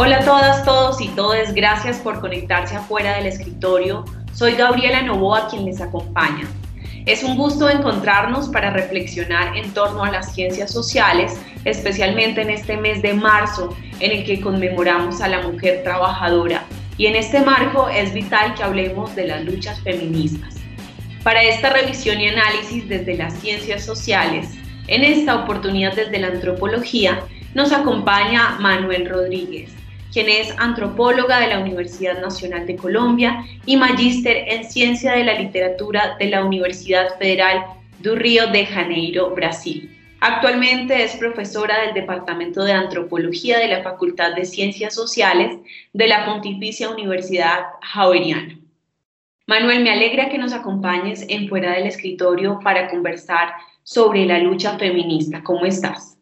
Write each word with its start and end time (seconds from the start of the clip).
Hola 0.00 0.18
a 0.18 0.24
todas, 0.24 0.64
todos 0.64 1.00
y 1.00 1.08
todes, 1.08 1.52
gracias 1.52 1.98
por 1.98 2.20
conectarse 2.20 2.76
afuera 2.76 3.16
del 3.16 3.26
escritorio. 3.26 4.04
Soy 4.32 4.52
Gabriela 4.52 5.02
Novoa 5.02 5.48
quien 5.48 5.64
les 5.64 5.80
acompaña. 5.80 6.46
Es 7.04 7.24
un 7.24 7.36
gusto 7.36 7.68
encontrarnos 7.68 8.48
para 8.48 8.70
reflexionar 8.70 9.56
en 9.56 9.74
torno 9.74 10.04
a 10.04 10.12
las 10.12 10.32
ciencias 10.32 10.70
sociales, 10.70 11.36
especialmente 11.64 12.42
en 12.42 12.50
este 12.50 12.76
mes 12.76 13.02
de 13.02 13.12
marzo 13.12 13.76
en 13.98 14.12
el 14.12 14.24
que 14.24 14.40
conmemoramos 14.40 15.20
a 15.20 15.26
la 15.26 15.42
mujer 15.42 15.82
trabajadora. 15.82 16.62
Y 16.96 17.06
en 17.06 17.16
este 17.16 17.40
marco 17.40 17.88
es 17.88 18.14
vital 18.14 18.54
que 18.54 18.62
hablemos 18.62 19.16
de 19.16 19.26
las 19.26 19.44
luchas 19.44 19.80
feministas. 19.80 20.54
Para 21.24 21.42
esta 21.42 21.70
revisión 21.70 22.20
y 22.20 22.28
análisis 22.28 22.88
desde 22.88 23.16
las 23.16 23.34
ciencias 23.40 23.84
sociales, 23.84 24.48
en 24.86 25.02
esta 25.02 25.34
oportunidad 25.34 25.96
desde 25.96 26.20
la 26.20 26.28
antropología, 26.28 27.18
nos 27.54 27.72
acompaña 27.72 28.58
Manuel 28.60 29.08
Rodríguez, 29.08 29.72
quien 30.18 30.30
es 30.30 30.52
antropóloga 30.58 31.38
de 31.38 31.46
la 31.46 31.60
Universidad 31.60 32.20
Nacional 32.20 32.66
de 32.66 32.74
Colombia 32.74 33.44
y 33.66 33.76
magíster 33.76 34.48
en 34.48 34.64
Ciencia 34.64 35.12
de 35.12 35.22
la 35.22 35.34
Literatura 35.34 36.16
de 36.18 36.28
la 36.28 36.44
Universidad 36.44 37.16
Federal 37.20 37.66
do 38.00 38.16
Río 38.16 38.48
de 38.48 38.66
Janeiro, 38.66 39.30
Brasil. 39.30 39.96
Actualmente 40.18 41.04
es 41.04 41.14
profesora 41.18 41.82
del 41.82 41.94
Departamento 41.94 42.64
de 42.64 42.72
Antropología 42.72 43.60
de 43.60 43.68
la 43.68 43.84
Facultad 43.84 44.34
de 44.34 44.44
Ciencias 44.44 44.92
Sociales 44.92 45.56
de 45.92 46.08
la 46.08 46.24
Pontificia 46.26 46.90
Universidad 46.90 47.66
Javeriana. 47.80 48.58
Manuel, 49.46 49.84
me 49.84 49.92
alegra 49.92 50.30
que 50.30 50.38
nos 50.38 50.52
acompañes 50.52 51.24
en 51.28 51.48
Fuera 51.48 51.74
del 51.74 51.86
Escritorio 51.86 52.58
para 52.64 52.88
conversar 52.90 53.52
sobre 53.84 54.26
la 54.26 54.40
lucha 54.40 54.76
feminista. 54.78 55.44
¿Cómo 55.44 55.64
estás? 55.64 56.17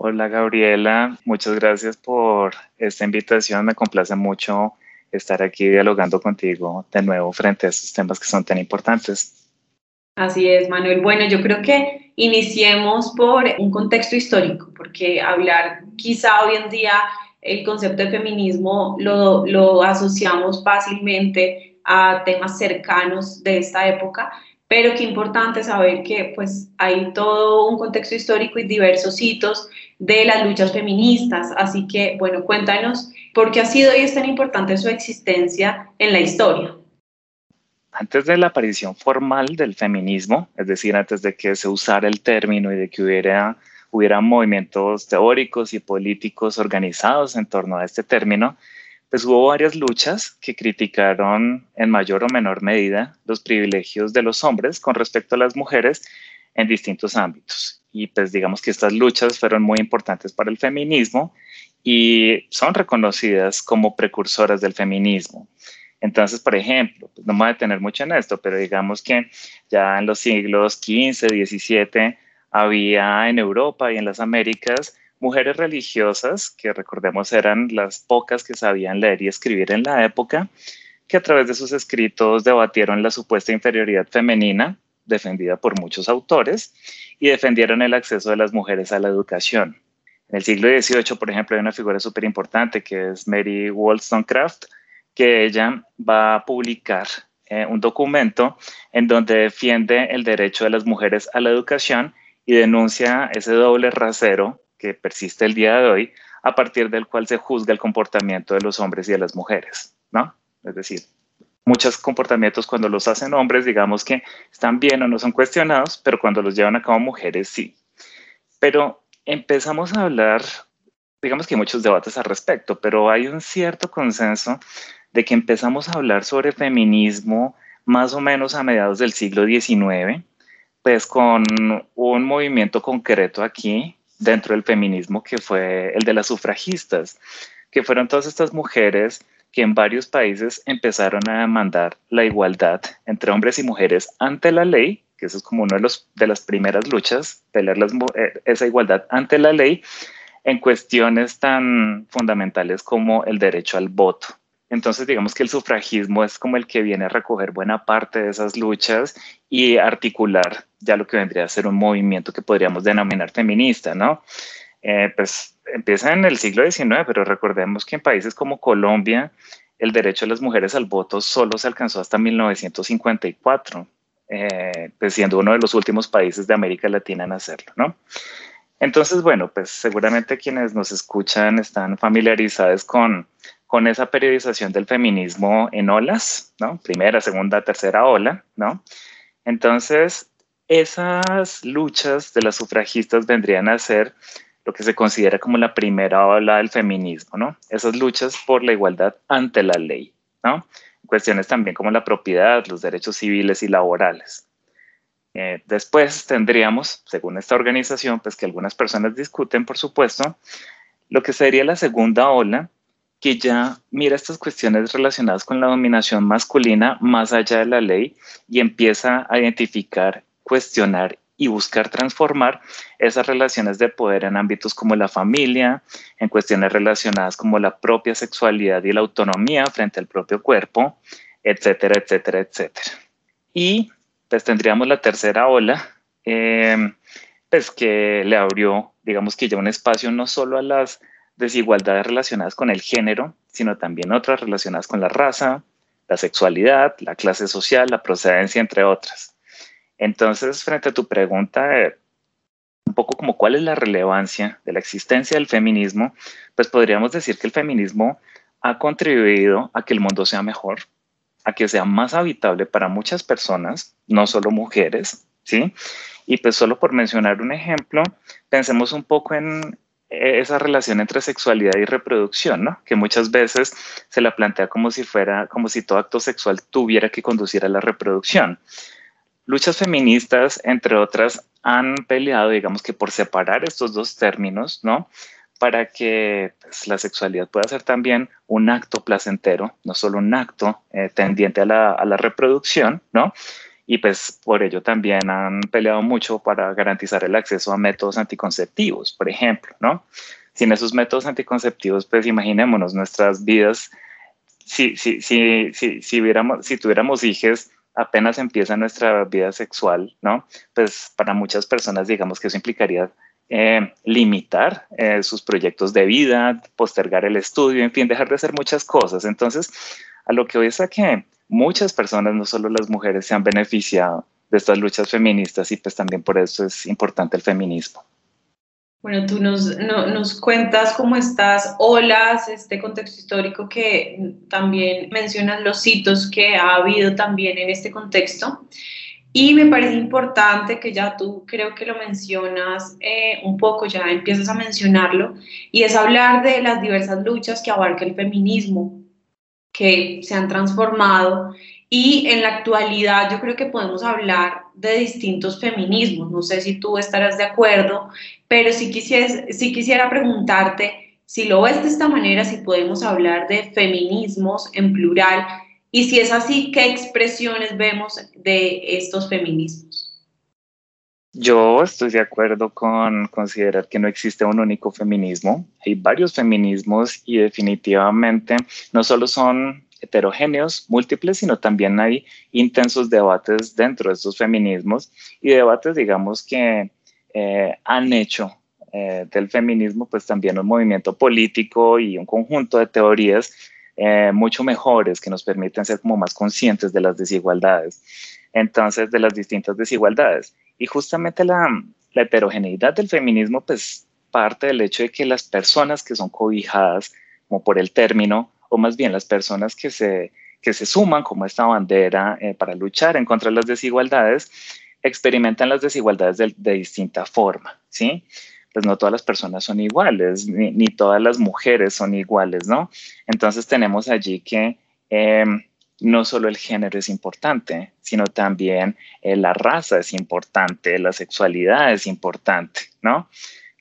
Hola 0.00 0.28
Gabriela, 0.28 1.18
muchas 1.24 1.56
gracias 1.56 1.96
por 1.96 2.54
esta 2.78 3.04
invitación. 3.04 3.66
Me 3.66 3.74
complace 3.74 4.14
mucho 4.14 4.74
estar 5.10 5.42
aquí 5.42 5.68
dialogando 5.68 6.20
contigo 6.20 6.86
de 6.92 7.02
nuevo 7.02 7.32
frente 7.32 7.66
a 7.66 7.70
estos 7.70 7.92
temas 7.92 8.20
que 8.20 8.26
son 8.26 8.44
tan 8.44 8.58
importantes. 8.58 9.50
Así 10.14 10.48
es, 10.48 10.68
Manuel. 10.68 11.00
Bueno, 11.00 11.26
yo 11.28 11.42
creo 11.42 11.62
que 11.62 12.12
iniciemos 12.14 13.12
por 13.16 13.44
un 13.58 13.72
contexto 13.72 14.14
histórico, 14.14 14.72
porque 14.76 15.20
hablar 15.20 15.80
quizá 15.96 16.44
hoy 16.44 16.54
en 16.54 16.70
día 16.70 16.94
el 17.42 17.64
concepto 17.64 18.04
de 18.04 18.10
feminismo 18.10 18.96
lo, 19.00 19.44
lo 19.46 19.82
asociamos 19.82 20.62
fácilmente 20.62 21.80
a 21.82 22.22
temas 22.24 22.56
cercanos 22.56 23.42
de 23.42 23.58
esta 23.58 23.88
época, 23.88 24.30
pero 24.68 24.94
qué 24.94 25.04
importante 25.04 25.64
saber 25.64 26.02
que 26.02 26.32
pues 26.36 26.70
hay 26.76 27.12
todo 27.14 27.68
un 27.70 27.78
contexto 27.78 28.14
histórico 28.14 28.58
y 28.58 28.64
diversos 28.64 29.20
hitos 29.20 29.68
de 29.98 30.26
las 30.26 30.44
luchas 30.44 30.72
feministas. 30.72 31.48
Así 31.56 31.86
que, 31.88 32.16
bueno, 32.18 32.44
cuéntanos 32.44 33.10
por 33.32 33.50
qué 33.50 33.62
ha 33.62 33.64
sido 33.64 33.96
y 33.96 34.00
es 34.00 34.14
tan 34.14 34.26
importante 34.26 34.76
su 34.76 34.88
existencia 34.88 35.88
en 35.98 36.12
la 36.12 36.20
historia. 36.20 36.74
Antes 37.92 38.26
de 38.26 38.36
la 38.36 38.48
aparición 38.48 38.94
formal 38.94 39.46
del 39.56 39.74
feminismo, 39.74 40.48
es 40.56 40.66
decir, 40.66 40.94
antes 40.94 41.22
de 41.22 41.34
que 41.34 41.56
se 41.56 41.66
usara 41.66 42.06
el 42.06 42.20
término 42.20 42.70
y 42.70 42.76
de 42.76 42.90
que 42.90 43.02
hubiera, 43.02 43.56
hubiera 43.90 44.20
movimientos 44.20 45.08
teóricos 45.08 45.72
y 45.72 45.80
políticos 45.80 46.58
organizados 46.58 47.36
en 47.36 47.46
torno 47.46 47.78
a 47.78 47.84
este 47.86 48.02
término, 48.02 48.56
pues 49.10 49.24
hubo 49.24 49.46
varias 49.46 49.74
luchas 49.74 50.32
que 50.40 50.54
criticaron 50.54 51.66
en 51.76 51.90
mayor 51.90 52.24
o 52.24 52.28
menor 52.28 52.62
medida 52.62 53.16
los 53.24 53.40
privilegios 53.40 54.12
de 54.12 54.22
los 54.22 54.44
hombres 54.44 54.80
con 54.80 54.94
respecto 54.94 55.34
a 55.34 55.38
las 55.38 55.56
mujeres 55.56 56.06
en 56.54 56.68
distintos 56.68 57.16
ámbitos. 57.16 57.82
Y 57.92 58.08
pues 58.08 58.32
digamos 58.32 58.60
que 58.60 58.70
estas 58.70 58.92
luchas 58.92 59.38
fueron 59.38 59.62
muy 59.62 59.78
importantes 59.78 60.32
para 60.32 60.50
el 60.50 60.58
feminismo 60.58 61.34
y 61.82 62.46
son 62.50 62.74
reconocidas 62.74 63.62
como 63.62 63.96
precursoras 63.96 64.60
del 64.60 64.74
feminismo. 64.74 65.48
Entonces, 66.00 66.40
por 66.40 66.54
ejemplo, 66.54 67.10
pues 67.14 67.26
no 67.26 67.32
me 67.32 67.38
voy 67.38 67.48
a 67.48 67.52
detener 67.54 67.80
mucho 67.80 68.04
en 68.04 68.12
esto, 68.12 68.38
pero 68.38 68.56
digamos 68.56 69.02
que 69.02 69.30
ya 69.70 69.98
en 69.98 70.06
los 70.06 70.18
siglos 70.18 70.74
XV, 70.74 71.28
XVII 71.28 72.18
había 72.50 73.28
en 73.28 73.38
Europa 73.38 73.92
y 73.92 73.96
en 73.96 74.04
las 74.04 74.20
Américas 74.20 74.96
mujeres 75.20 75.56
religiosas, 75.56 76.50
que 76.50 76.72
recordemos 76.72 77.32
eran 77.32 77.68
las 77.72 78.00
pocas 78.00 78.44
que 78.44 78.54
sabían 78.54 79.00
leer 79.00 79.22
y 79.22 79.28
escribir 79.28 79.72
en 79.72 79.82
la 79.82 80.04
época, 80.04 80.48
que 81.06 81.16
a 81.16 81.22
través 81.22 81.48
de 81.48 81.54
sus 81.54 81.72
escritos 81.72 82.44
debatieron 82.44 83.02
la 83.02 83.10
supuesta 83.10 83.52
inferioridad 83.52 84.06
femenina, 84.08 84.78
defendida 85.04 85.56
por 85.56 85.80
muchos 85.80 86.08
autores, 86.08 86.74
y 87.18 87.28
defendieron 87.28 87.82
el 87.82 87.94
acceso 87.94 88.30
de 88.30 88.36
las 88.36 88.52
mujeres 88.52 88.92
a 88.92 88.98
la 88.98 89.08
educación. 89.08 89.76
En 90.28 90.36
el 90.36 90.42
siglo 90.42 90.68
XVIII, 90.68 91.16
por 91.18 91.30
ejemplo, 91.30 91.56
hay 91.56 91.60
una 91.60 91.72
figura 91.72 91.98
súper 91.98 92.24
importante 92.24 92.82
que 92.82 93.10
es 93.10 93.26
Mary 93.26 93.70
Wollstonecraft, 93.70 94.66
que 95.14 95.44
ella 95.44 95.82
va 95.98 96.36
a 96.36 96.44
publicar 96.44 97.08
eh, 97.46 97.64
un 97.66 97.80
documento 97.80 98.58
en 98.92 99.08
donde 99.08 99.34
defiende 99.34 100.04
el 100.10 100.22
derecho 100.22 100.64
de 100.64 100.70
las 100.70 100.84
mujeres 100.84 101.30
a 101.32 101.40
la 101.40 101.48
educación 101.48 102.14
y 102.44 102.52
denuncia 102.52 103.30
ese 103.34 103.54
doble 103.54 103.90
rasero 103.90 104.60
que 104.78 104.94
persiste 104.94 105.44
el 105.44 105.54
día 105.54 105.76
de 105.76 105.90
hoy, 105.90 106.12
a 106.42 106.54
partir 106.54 106.88
del 106.88 107.06
cual 107.06 107.26
se 107.26 107.36
juzga 107.36 107.72
el 107.72 107.78
comportamiento 107.78 108.54
de 108.54 108.60
los 108.60 108.80
hombres 108.80 109.08
y 109.08 109.12
de 109.12 109.18
las 109.18 109.34
mujeres, 109.34 109.96
¿no? 110.10 110.34
Es 110.64 110.74
decir, 110.74 111.00
muchos 111.64 111.98
comportamientos 111.98 112.66
cuando 112.66 112.88
los 112.88 113.06
hacen 113.08 113.34
hombres, 113.34 113.64
digamos 113.64 114.04
que 114.04 114.22
están 114.50 114.80
bien 114.80 115.02
o 115.02 115.08
no 115.08 115.18
son 115.18 115.32
cuestionados, 115.32 115.98
pero 115.98 116.18
cuando 116.18 116.40
los 116.40 116.54
llevan 116.54 116.76
a 116.76 116.82
cabo 116.82 116.98
mujeres, 116.98 117.48
sí. 117.48 117.76
Pero 118.58 119.02
empezamos 119.24 119.94
a 119.94 120.04
hablar, 120.04 120.42
digamos 121.20 121.46
que 121.46 121.54
hay 121.54 121.58
muchos 121.58 121.82
debates 121.82 122.16
al 122.16 122.24
respecto, 122.24 122.80
pero 122.80 123.10
hay 123.10 123.26
un 123.26 123.40
cierto 123.40 123.90
consenso 123.90 124.58
de 125.12 125.24
que 125.24 125.34
empezamos 125.34 125.88
a 125.88 125.92
hablar 125.92 126.24
sobre 126.24 126.52
feminismo 126.52 127.54
más 127.84 128.14
o 128.14 128.20
menos 128.20 128.54
a 128.54 128.62
mediados 128.62 128.98
del 128.98 129.12
siglo 129.12 129.46
XIX, 129.46 130.24
pues 130.82 131.06
con 131.06 131.44
un 131.94 132.24
movimiento 132.24 132.80
concreto 132.80 133.42
aquí 133.42 133.97
dentro 134.18 134.54
del 134.54 134.64
feminismo 134.64 135.22
que 135.22 135.38
fue 135.38 135.92
el 135.94 136.02
de 136.02 136.14
las 136.14 136.26
sufragistas, 136.26 137.18
que 137.70 137.82
fueron 137.82 138.08
todas 138.08 138.26
estas 138.26 138.52
mujeres 138.52 139.24
que 139.52 139.62
en 139.62 139.74
varios 139.74 140.06
países 140.06 140.62
empezaron 140.66 141.22
a 141.28 141.40
demandar 141.40 141.96
la 142.10 142.24
igualdad 142.24 142.80
entre 143.06 143.30
hombres 143.30 143.58
y 143.58 143.62
mujeres 143.62 144.08
ante 144.18 144.52
la 144.52 144.64
ley, 144.64 145.04
que 145.16 145.26
eso 145.26 145.38
es 145.38 145.42
como 145.42 145.62
una 145.62 145.76
de, 145.76 145.82
los, 145.82 146.08
de 146.14 146.26
las 146.26 146.40
primeras 146.42 146.86
luchas, 146.88 147.42
pelear 147.52 147.78
eh, 147.78 148.40
esa 148.44 148.66
igualdad 148.66 149.04
ante 149.10 149.38
la 149.38 149.52
ley 149.52 149.82
en 150.44 150.60
cuestiones 150.60 151.38
tan 151.38 152.06
fundamentales 152.10 152.82
como 152.82 153.24
el 153.24 153.38
derecho 153.38 153.78
al 153.78 153.88
voto. 153.88 154.28
Entonces, 154.70 155.06
digamos 155.06 155.34
que 155.34 155.42
el 155.42 155.48
sufragismo 155.48 156.24
es 156.24 156.38
como 156.38 156.56
el 156.56 156.66
que 156.66 156.82
viene 156.82 157.06
a 157.06 157.08
recoger 157.08 157.52
buena 157.52 157.84
parte 157.84 158.22
de 158.22 158.30
esas 158.30 158.56
luchas 158.56 159.14
y 159.48 159.78
articular 159.78 160.66
ya 160.80 160.96
lo 160.96 161.06
que 161.06 161.16
vendría 161.16 161.44
a 161.44 161.48
ser 161.48 161.66
un 161.66 161.74
movimiento 161.74 162.32
que 162.32 162.42
podríamos 162.42 162.84
denominar 162.84 163.30
feminista, 163.30 163.94
¿no? 163.94 164.22
Eh, 164.82 165.12
pues 165.16 165.56
empieza 165.74 166.12
en 166.12 166.24
el 166.24 166.38
siglo 166.38 166.70
XIX, 166.70 167.04
pero 167.06 167.24
recordemos 167.24 167.84
que 167.84 167.96
en 167.96 168.02
países 168.02 168.34
como 168.34 168.60
Colombia 168.60 169.32
el 169.78 169.92
derecho 169.92 170.24
de 170.24 170.30
las 170.30 170.40
mujeres 170.40 170.74
al 170.74 170.86
voto 170.86 171.20
solo 171.20 171.56
se 171.56 171.68
alcanzó 171.68 172.00
hasta 172.00 172.18
1954, 172.18 173.86
eh, 174.28 174.90
pues 174.98 175.14
siendo 175.14 175.38
uno 175.38 175.52
de 175.52 175.58
los 175.58 175.74
últimos 175.74 176.08
países 176.08 176.46
de 176.46 176.54
América 176.54 176.88
Latina 176.88 177.24
en 177.24 177.32
hacerlo, 177.32 177.72
¿no? 177.76 177.96
Entonces, 178.80 179.22
bueno, 179.22 179.50
pues 179.52 179.70
seguramente 179.70 180.38
quienes 180.38 180.74
nos 180.74 180.92
escuchan 180.92 181.58
están 181.58 181.98
familiarizados 181.98 182.84
con, 182.84 183.26
con 183.68 183.86
esa 183.86 184.06
periodización 184.06 184.72
del 184.72 184.86
feminismo 184.86 185.68
en 185.72 185.90
olas, 185.90 186.54
¿no? 186.58 186.78
Primera, 186.78 187.20
segunda, 187.20 187.62
tercera 187.62 188.06
ola, 188.06 188.42
¿no? 188.56 188.82
Entonces, 189.44 190.30
esas 190.68 191.64
luchas 191.66 192.32
de 192.32 192.42
las 192.42 192.56
sufragistas 192.56 193.26
vendrían 193.26 193.68
a 193.68 193.78
ser 193.78 194.14
lo 194.64 194.72
que 194.72 194.82
se 194.82 194.94
considera 194.94 195.38
como 195.38 195.58
la 195.58 195.74
primera 195.74 196.26
ola 196.26 196.56
del 196.56 196.70
feminismo, 196.70 197.36
¿no? 197.36 197.58
Esas 197.68 197.94
luchas 197.94 198.38
por 198.46 198.64
la 198.64 198.72
igualdad 198.72 199.14
ante 199.28 199.62
la 199.62 199.78
ley, 199.78 200.14
¿no? 200.42 200.66
Cuestiones 201.06 201.46
también 201.46 201.74
como 201.74 201.90
la 201.90 202.04
propiedad, 202.04 202.66
los 202.68 202.80
derechos 202.80 203.18
civiles 203.18 203.62
y 203.62 203.68
laborales. 203.68 204.48
Eh, 205.34 205.62
después 205.66 206.26
tendríamos, 206.26 207.02
según 207.04 207.36
esta 207.36 207.54
organización, 207.54 208.20
pues 208.20 208.34
que 208.34 208.46
algunas 208.46 208.74
personas 208.74 209.14
discuten, 209.14 209.66
por 209.66 209.76
supuesto, 209.76 210.38
lo 211.10 211.22
que 211.22 211.34
sería 211.34 211.64
la 211.64 211.76
segunda 211.76 212.30
ola, 212.30 212.70
que 213.20 213.38
ya 213.38 213.78
mira 213.90 214.16
estas 214.16 214.38
cuestiones 214.38 214.92
relacionadas 214.92 215.44
con 215.44 215.60
la 215.60 215.66
dominación 215.66 216.24
masculina 216.24 216.98
más 217.00 217.32
allá 217.32 217.58
de 217.58 217.66
la 217.66 217.80
ley 217.80 218.16
y 218.48 218.60
empieza 218.60 219.26
a 219.28 219.38
identificar, 219.38 220.24
cuestionar 220.42 221.18
y 221.36 221.46
buscar 221.46 221.88
transformar 221.88 222.60
esas 222.98 223.26
relaciones 223.26 223.78
de 223.78 223.88
poder 223.88 224.24
en 224.24 224.36
ámbitos 224.36 224.74
como 224.74 224.96
la 224.96 225.08
familia, 225.08 225.82
en 226.18 226.28
cuestiones 226.28 226.72
relacionadas 226.72 227.36
como 227.36 227.58
la 227.58 227.78
propia 227.78 228.14
sexualidad 228.14 228.82
y 228.82 228.92
la 228.92 229.00
autonomía 229.00 229.64
frente 229.66 230.00
al 230.00 230.06
propio 230.08 230.42
cuerpo, 230.42 230.98
etcétera, 231.42 232.02
etcétera, 232.02 232.40
etcétera. 232.40 232.90
Y 233.54 233.90
pues 234.28 234.44
tendríamos 234.44 234.88
la 234.88 235.00
tercera 235.00 235.46
ola, 235.46 235.88
em, 236.24 236.94
pues 237.48 237.70
que 237.70 238.22
le 238.26 238.36
abrió, 238.36 238.92
digamos 239.02 239.36
que 239.36 239.48
ya 239.48 239.56
un 239.56 239.68
espacio 239.68 240.10
no 240.10 240.26
solo 240.26 240.58
a 240.58 240.62
las 240.62 241.00
desigualdades 241.38 242.06
relacionadas 242.06 242.54
con 242.54 242.68
el 242.68 242.82
género, 242.82 243.34
sino 243.46 243.78
también 243.78 244.12
otras 244.12 244.40
relacionadas 244.40 244.86
con 244.86 245.00
la 245.00 245.08
raza, 245.08 245.62
la 246.08 246.16
sexualidad, 246.16 246.96
la 247.00 247.14
clase 247.14 247.48
social, 247.48 247.88
la 247.90 248.02
procedencia, 248.02 248.60
entre 248.60 248.84
otras. 248.84 249.36
Entonces, 249.96 250.64
frente 250.64 250.88
a 250.88 250.92
tu 250.92 251.06
pregunta, 251.06 251.80
eh, 251.80 251.96
un 252.86 252.94
poco 252.94 253.16
como 253.16 253.36
cuál 253.36 253.54
es 253.54 253.62
la 253.62 253.74
relevancia 253.74 254.60
de 254.64 254.72
la 254.72 254.78
existencia 254.78 255.36
del 255.36 255.46
feminismo, 255.46 256.14
pues 256.54 256.68
podríamos 256.68 257.12
decir 257.12 257.38
que 257.38 257.46
el 257.46 257.52
feminismo 257.52 258.18
ha 258.60 258.78
contribuido 258.78 259.70
a 259.74 259.82
que 259.84 259.94
el 259.94 260.00
mundo 260.00 260.26
sea 260.26 260.42
mejor, 260.42 260.80
a 261.44 261.52
que 261.52 261.68
sea 261.68 261.84
más 261.84 262.14
habitable 262.14 262.66
para 262.66 262.88
muchas 262.88 263.22
personas, 263.22 263.94
no 264.06 264.26
solo 264.26 264.50
mujeres, 264.50 265.26
¿sí? 265.44 265.74
Y 266.26 266.38
pues 266.38 266.56
solo 266.56 266.78
por 266.78 266.92
mencionar 266.92 267.40
un 267.40 267.52
ejemplo, 267.52 268.02
pensemos 268.48 268.92
un 268.92 269.04
poco 269.04 269.34
en 269.34 269.78
esa 270.10 270.58
relación 270.58 271.00
entre 271.00 271.20
sexualidad 271.20 271.76
y 271.76 271.84
reproducción, 271.84 272.64
¿no? 272.64 272.80
Que 272.84 272.96
muchas 272.96 273.30
veces 273.30 273.74
se 274.08 274.20
la 274.20 274.34
plantea 274.34 274.68
como 274.68 274.90
si 274.90 275.04
fuera, 275.04 275.46
como 275.48 275.68
si 275.68 275.82
todo 275.82 275.98
acto 275.98 276.18
sexual 276.20 276.62
tuviera 276.62 277.10
que 277.10 277.22
conducir 277.22 277.64
a 277.64 277.68
la 277.68 277.80
reproducción. 277.80 278.58
Luchas 279.44 279.76
feministas, 279.76 280.60
entre 280.64 280.96
otras, 280.96 281.46
han 281.62 281.94
peleado, 282.06 282.50
digamos 282.50 282.82
que 282.82 282.92
por 282.92 283.10
separar 283.10 283.64
estos 283.64 283.92
dos 283.92 284.16
términos, 284.16 284.80
¿no? 284.82 285.08
Para 285.58 285.86
que 285.86 286.54
pues, 286.60 286.86
la 286.86 286.98
sexualidad 286.98 287.48
pueda 287.48 287.68
ser 287.68 287.82
también 287.82 288.30
un 288.46 288.70
acto 288.70 289.04
placentero, 289.04 289.76
no 289.84 289.94
solo 289.94 290.18
un 290.18 290.32
acto 290.34 290.82
eh, 290.92 291.10
tendiente 291.12 291.60
a 291.60 291.66
la, 291.66 291.92
a 291.92 292.04
la 292.04 292.16
reproducción, 292.16 293.02
¿no? 293.12 293.34
Y 293.90 293.96
pues 293.98 294.38
por 294.44 294.62
ello 294.62 294.82
también 294.82 295.30
han 295.30 295.62
peleado 295.62 296.02
mucho 296.02 296.38
para 296.38 296.74
garantizar 296.74 297.24
el 297.24 297.34
acceso 297.34 297.72
a 297.72 297.78
métodos 297.78 298.18
anticonceptivos, 298.18 299.14
por 299.14 299.30
ejemplo, 299.30 299.74
¿no? 299.80 300.04
Sin 300.52 300.70
esos 300.72 300.92
métodos 300.92 301.24
anticonceptivos, 301.24 302.04
pues 302.04 302.26
imaginémonos 302.26 302.92
nuestras 302.92 303.46
vidas, 303.46 303.90
si, 304.58 304.94
si, 304.94 305.22
si, 305.22 305.72
si, 305.72 306.02
si, 306.02 306.22
si 306.60 306.76
tuviéramos 306.76 307.24
hijos, 307.24 307.70
apenas 307.94 308.36
empieza 308.36 308.76
nuestra 308.76 309.24
vida 309.24 309.52
sexual, 309.52 310.14
¿no? 310.20 310.46
Pues 310.74 311.10
para 311.16 311.32
muchas 311.32 311.64
personas 311.64 312.08
digamos 312.08 312.38
que 312.40 312.48
eso 312.48 312.58
implicaría 312.58 313.10
eh, 313.48 313.90
limitar 314.04 314.86
eh, 314.98 315.22
sus 315.22 315.40
proyectos 315.40 315.94
de 315.94 316.04
vida, 316.04 316.62
postergar 316.76 317.24
el 317.24 317.36
estudio, 317.36 317.82
en 317.82 317.92
fin, 317.92 318.06
dejar 318.06 318.28
de 318.28 318.34
hacer 318.34 318.52
muchas 318.52 318.84
cosas. 318.84 319.24
Entonces, 319.24 319.72
a 320.26 320.34
lo 320.34 320.46
que 320.46 320.58
hoy 320.58 320.66
es 320.66 320.78
a 320.78 320.88
que 320.88 321.24
muchas 321.48 321.92
personas, 321.92 322.34
no 322.34 322.44
solo 322.44 322.68
las 322.68 322.88
mujeres, 322.88 323.26
se 323.26 323.34
han 323.34 323.42
beneficiado 323.42 324.24
de 324.50 324.58
estas 324.58 324.78
luchas 324.78 325.10
feministas 325.10 325.70
y 325.72 325.76
pues 325.76 325.94
también 325.94 326.22
por 326.22 326.38
eso 326.38 326.64
es 326.64 326.86
importante 326.86 327.36
el 327.36 327.42
feminismo. 327.42 328.04
Bueno, 329.00 329.26
tú 329.26 329.40
nos, 329.40 329.76
nos 329.78 330.40
cuentas 330.40 330.94
cómo 330.94 331.14
estas 331.14 331.76
olas, 331.78 332.48
este 332.48 332.80
contexto 332.80 333.20
histórico 333.20 333.68
que 333.68 334.34
también 334.50 335.08
mencionas 335.10 335.62
los 335.62 335.86
hitos 335.86 336.28
que 336.30 336.56
ha 336.56 336.76
habido 336.76 337.14
también 337.14 337.58
en 337.58 337.70
este 337.70 337.92
contexto. 337.92 338.64
Y 339.32 339.54
me 339.54 339.66
parece 339.66 339.94
importante 339.94 340.80
que 340.80 340.92
ya 340.92 341.16
tú 341.16 341.44
creo 341.46 341.74
que 341.74 341.86
lo 341.86 341.96
mencionas 341.96 342.96
eh, 342.98 343.40
un 343.44 343.56
poco, 343.56 343.86
ya 343.86 344.00
empiezas 344.10 344.48
a 344.48 344.54
mencionarlo, 344.54 345.34
y 345.70 345.84
es 345.84 345.94
hablar 345.94 346.42
de 346.42 346.60
las 346.60 346.80
diversas 346.80 347.22
luchas 347.24 347.62
que 347.62 347.70
abarca 347.70 348.04
el 348.04 348.16
feminismo 348.16 348.97
que 349.72 350.20
se 350.22 350.34
han 350.34 350.48
transformado 350.48 351.54
y 351.90 352.26
en 352.28 352.42
la 352.42 352.56
actualidad 352.56 353.30
yo 353.30 353.40
creo 353.40 353.56
que 353.56 353.66
podemos 353.66 354.02
hablar 354.02 354.62
de 354.74 354.98
distintos 354.98 355.60
feminismos. 355.60 356.30
No 356.30 356.42
sé 356.42 356.60
si 356.60 356.78
tú 356.78 356.98
estarás 356.98 357.38
de 357.38 357.44
acuerdo, 357.44 358.08
pero 358.46 358.72
si, 358.72 358.92
si 358.92 359.72
quisiera 359.72 360.10
preguntarte 360.10 361.08
si 361.28 361.44
lo 361.44 361.60
ves 361.60 361.82
de 361.82 361.88
esta 361.88 362.08
manera, 362.08 362.42
si 362.44 362.58
podemos 362.58 363.02
hablar 363.02 363.48
de 363.48 363.70
feminismos 363.72 364.70
en 364.72 364.94
plural 364.94 365.46
y 365.90 366.04
si 366.04 366.20
es 366.20 366.32
así, 366.32 366.70
¿qué 366.72 366.90
expresiones 366.90 367.76
vemos 367.76 368.14
de 368.34 368.96
estos 368.96 369.28
feminismos? 369.28 369.97
Yo 371.40 371.84
estoy 371.84 372.10
de 372.10 372.18
acuerdo 372.18 372.70
con 372.70 373.28
considerar 373.28 373.88
que 373.88 374.00
no 374.00 374.08
existe 374.08 374.44
un 374.44 374.58
único 374.58 374.90
feminismo. 374.90 375.68
Hay 375.86 375.94
varios 375.94 376.34
feminismos 376.34 377.22
y 377.24 377.36
definitivamente 377.36 378.56
no 378.92 379.04
solo 379.04 379.28
son 379.28 379.86
heterogéneos, 380.00 380.86
múltiples, 380.88 381.38
sino 381.38 381.56
también 381.56 382.00
hay 382.00 382.26
intensos 382.50 383.08
debates 383.08 383.76
dentro 383.76 384.10
de 384.10 384.14
estos 384.14 384.36
feminismos 384.36 385.12
y 385.40 385.50
debates, 385.50 385.94
digamos, 385.94 386.42
que 386.42 386.90
eh, 387.32 387.72
han 387.84 388.12
hecho 388.12 388.56
eh, 388.92 389.24
del 389.30 389.48
feminismo 389.48 390.06
pues 390.06 390.26
también 390.26 390.58
un 390.58 390.66
movimiento 390.66 391.16
político 391.16 392.00
y 392.00 392.18
un 392.18 392.26
conjunto 392.26 392.78
de 392.78 392.88
teorías 392.88 393.52
eh, 393.96 394.32
mucho 394.32 394.64
mejores 394.64 395.20
que 395.20 395.30
nos 395.30 395.44
permiten 395.44 395.84
ser 395.84 396.00
como 396.00 396.16
más 396.16 396.34
conscientes 396.34 396.92
de 396.92 397.00
las 397.00 397.16
desigualdades, 397.16 398.02
entonces 398.52 399.08
de 399.12 399.20
las 399.20 399.34
distintas 399.34 399.76
desigualdades. 399.76 400.52
Y 400.78 400.86
justamente 400.86 401.44
la, 401.44 401.68
heterogeneidad 402.14 402.94
del 402.94 403.08
feminismo, 403.08 403.60
pues 403.60 404.06
parte 404.30 404.68
del 404.68 404.80
hecho 404.80 405.04
de 405.04 405.10
que 405.10 405.24
las 405.24 405.42
personas 405.42 406.02
que 406.02 406.16
son 406.16 406.28
cobijadas, 406.30 407.12
como 407.48 407.62
por 407.62 407.78
el 407.78 407.92
término, 407.92 408.50
o 408.68 408.78
más 408.78 408.96
bien 408.96 409.12
las 409.12 409.24
personas 409.24 409.76
que 409.76 409.90
se, 409.90 410.32
que 410.60 410.72
se 410.72 410.84
suman 410.86 411.22
como 411.22 411.46
esta 411.46 411.64
bandera 411.66 412.36
eh, 412.40 412.54
para 412.54 412.74
luchar 412.74 413.16
en 413.16 413.24
contra 413.24 413.50
de 413.50 413.56
las 413.56 413.66
desigualdades, 413.66 414.50
experimentan 415.02 415.68
las 415.68 415.80
desigualdades 415.80 416.38
de, 416.38 416.54
de, 416.56 416.72
distinta 416.72 417.24
forma, 417.24 417.78
¿sí? 417.88 418.24
Pues 418.72 418.84
no 418.84 418.98
todas 418.98 419.12
las 419.12 419.22
personas 419.22 419.64
son 419.64 419.80
iguales, 419.80 420.46
ni, 420.46 420.86
todas 420.88 421.22
las 421.22 421.38
mujeres 421.38 421.94
son 421.94 422.14
iguales, 422.14 422.66
¿no? 422.66 422.90
Entonces 423.26 423.66
tenemos 423.66 424.08
allí 424.08 424.40
que 424.40 424.76
eh, 425.08 425.44
no 426.00 426.24
solo 426.24 426.48
el 426.48 426.56
género 426.56 426.98
es 426.98 427.08
importante, 427.08 427.92
sino 428.00 428.24
también 428.24 428.96
eh, 429.22 429.36
la 429.36 429.52
raza 429.52 429.98
es 429.98 430.12
importante, 430.12 430.98
la 430.98 431.12
sexualidad 431.12 431.92
es 431.92 432.06
importante, 432.06 432.82
¿no? 433.02 433.28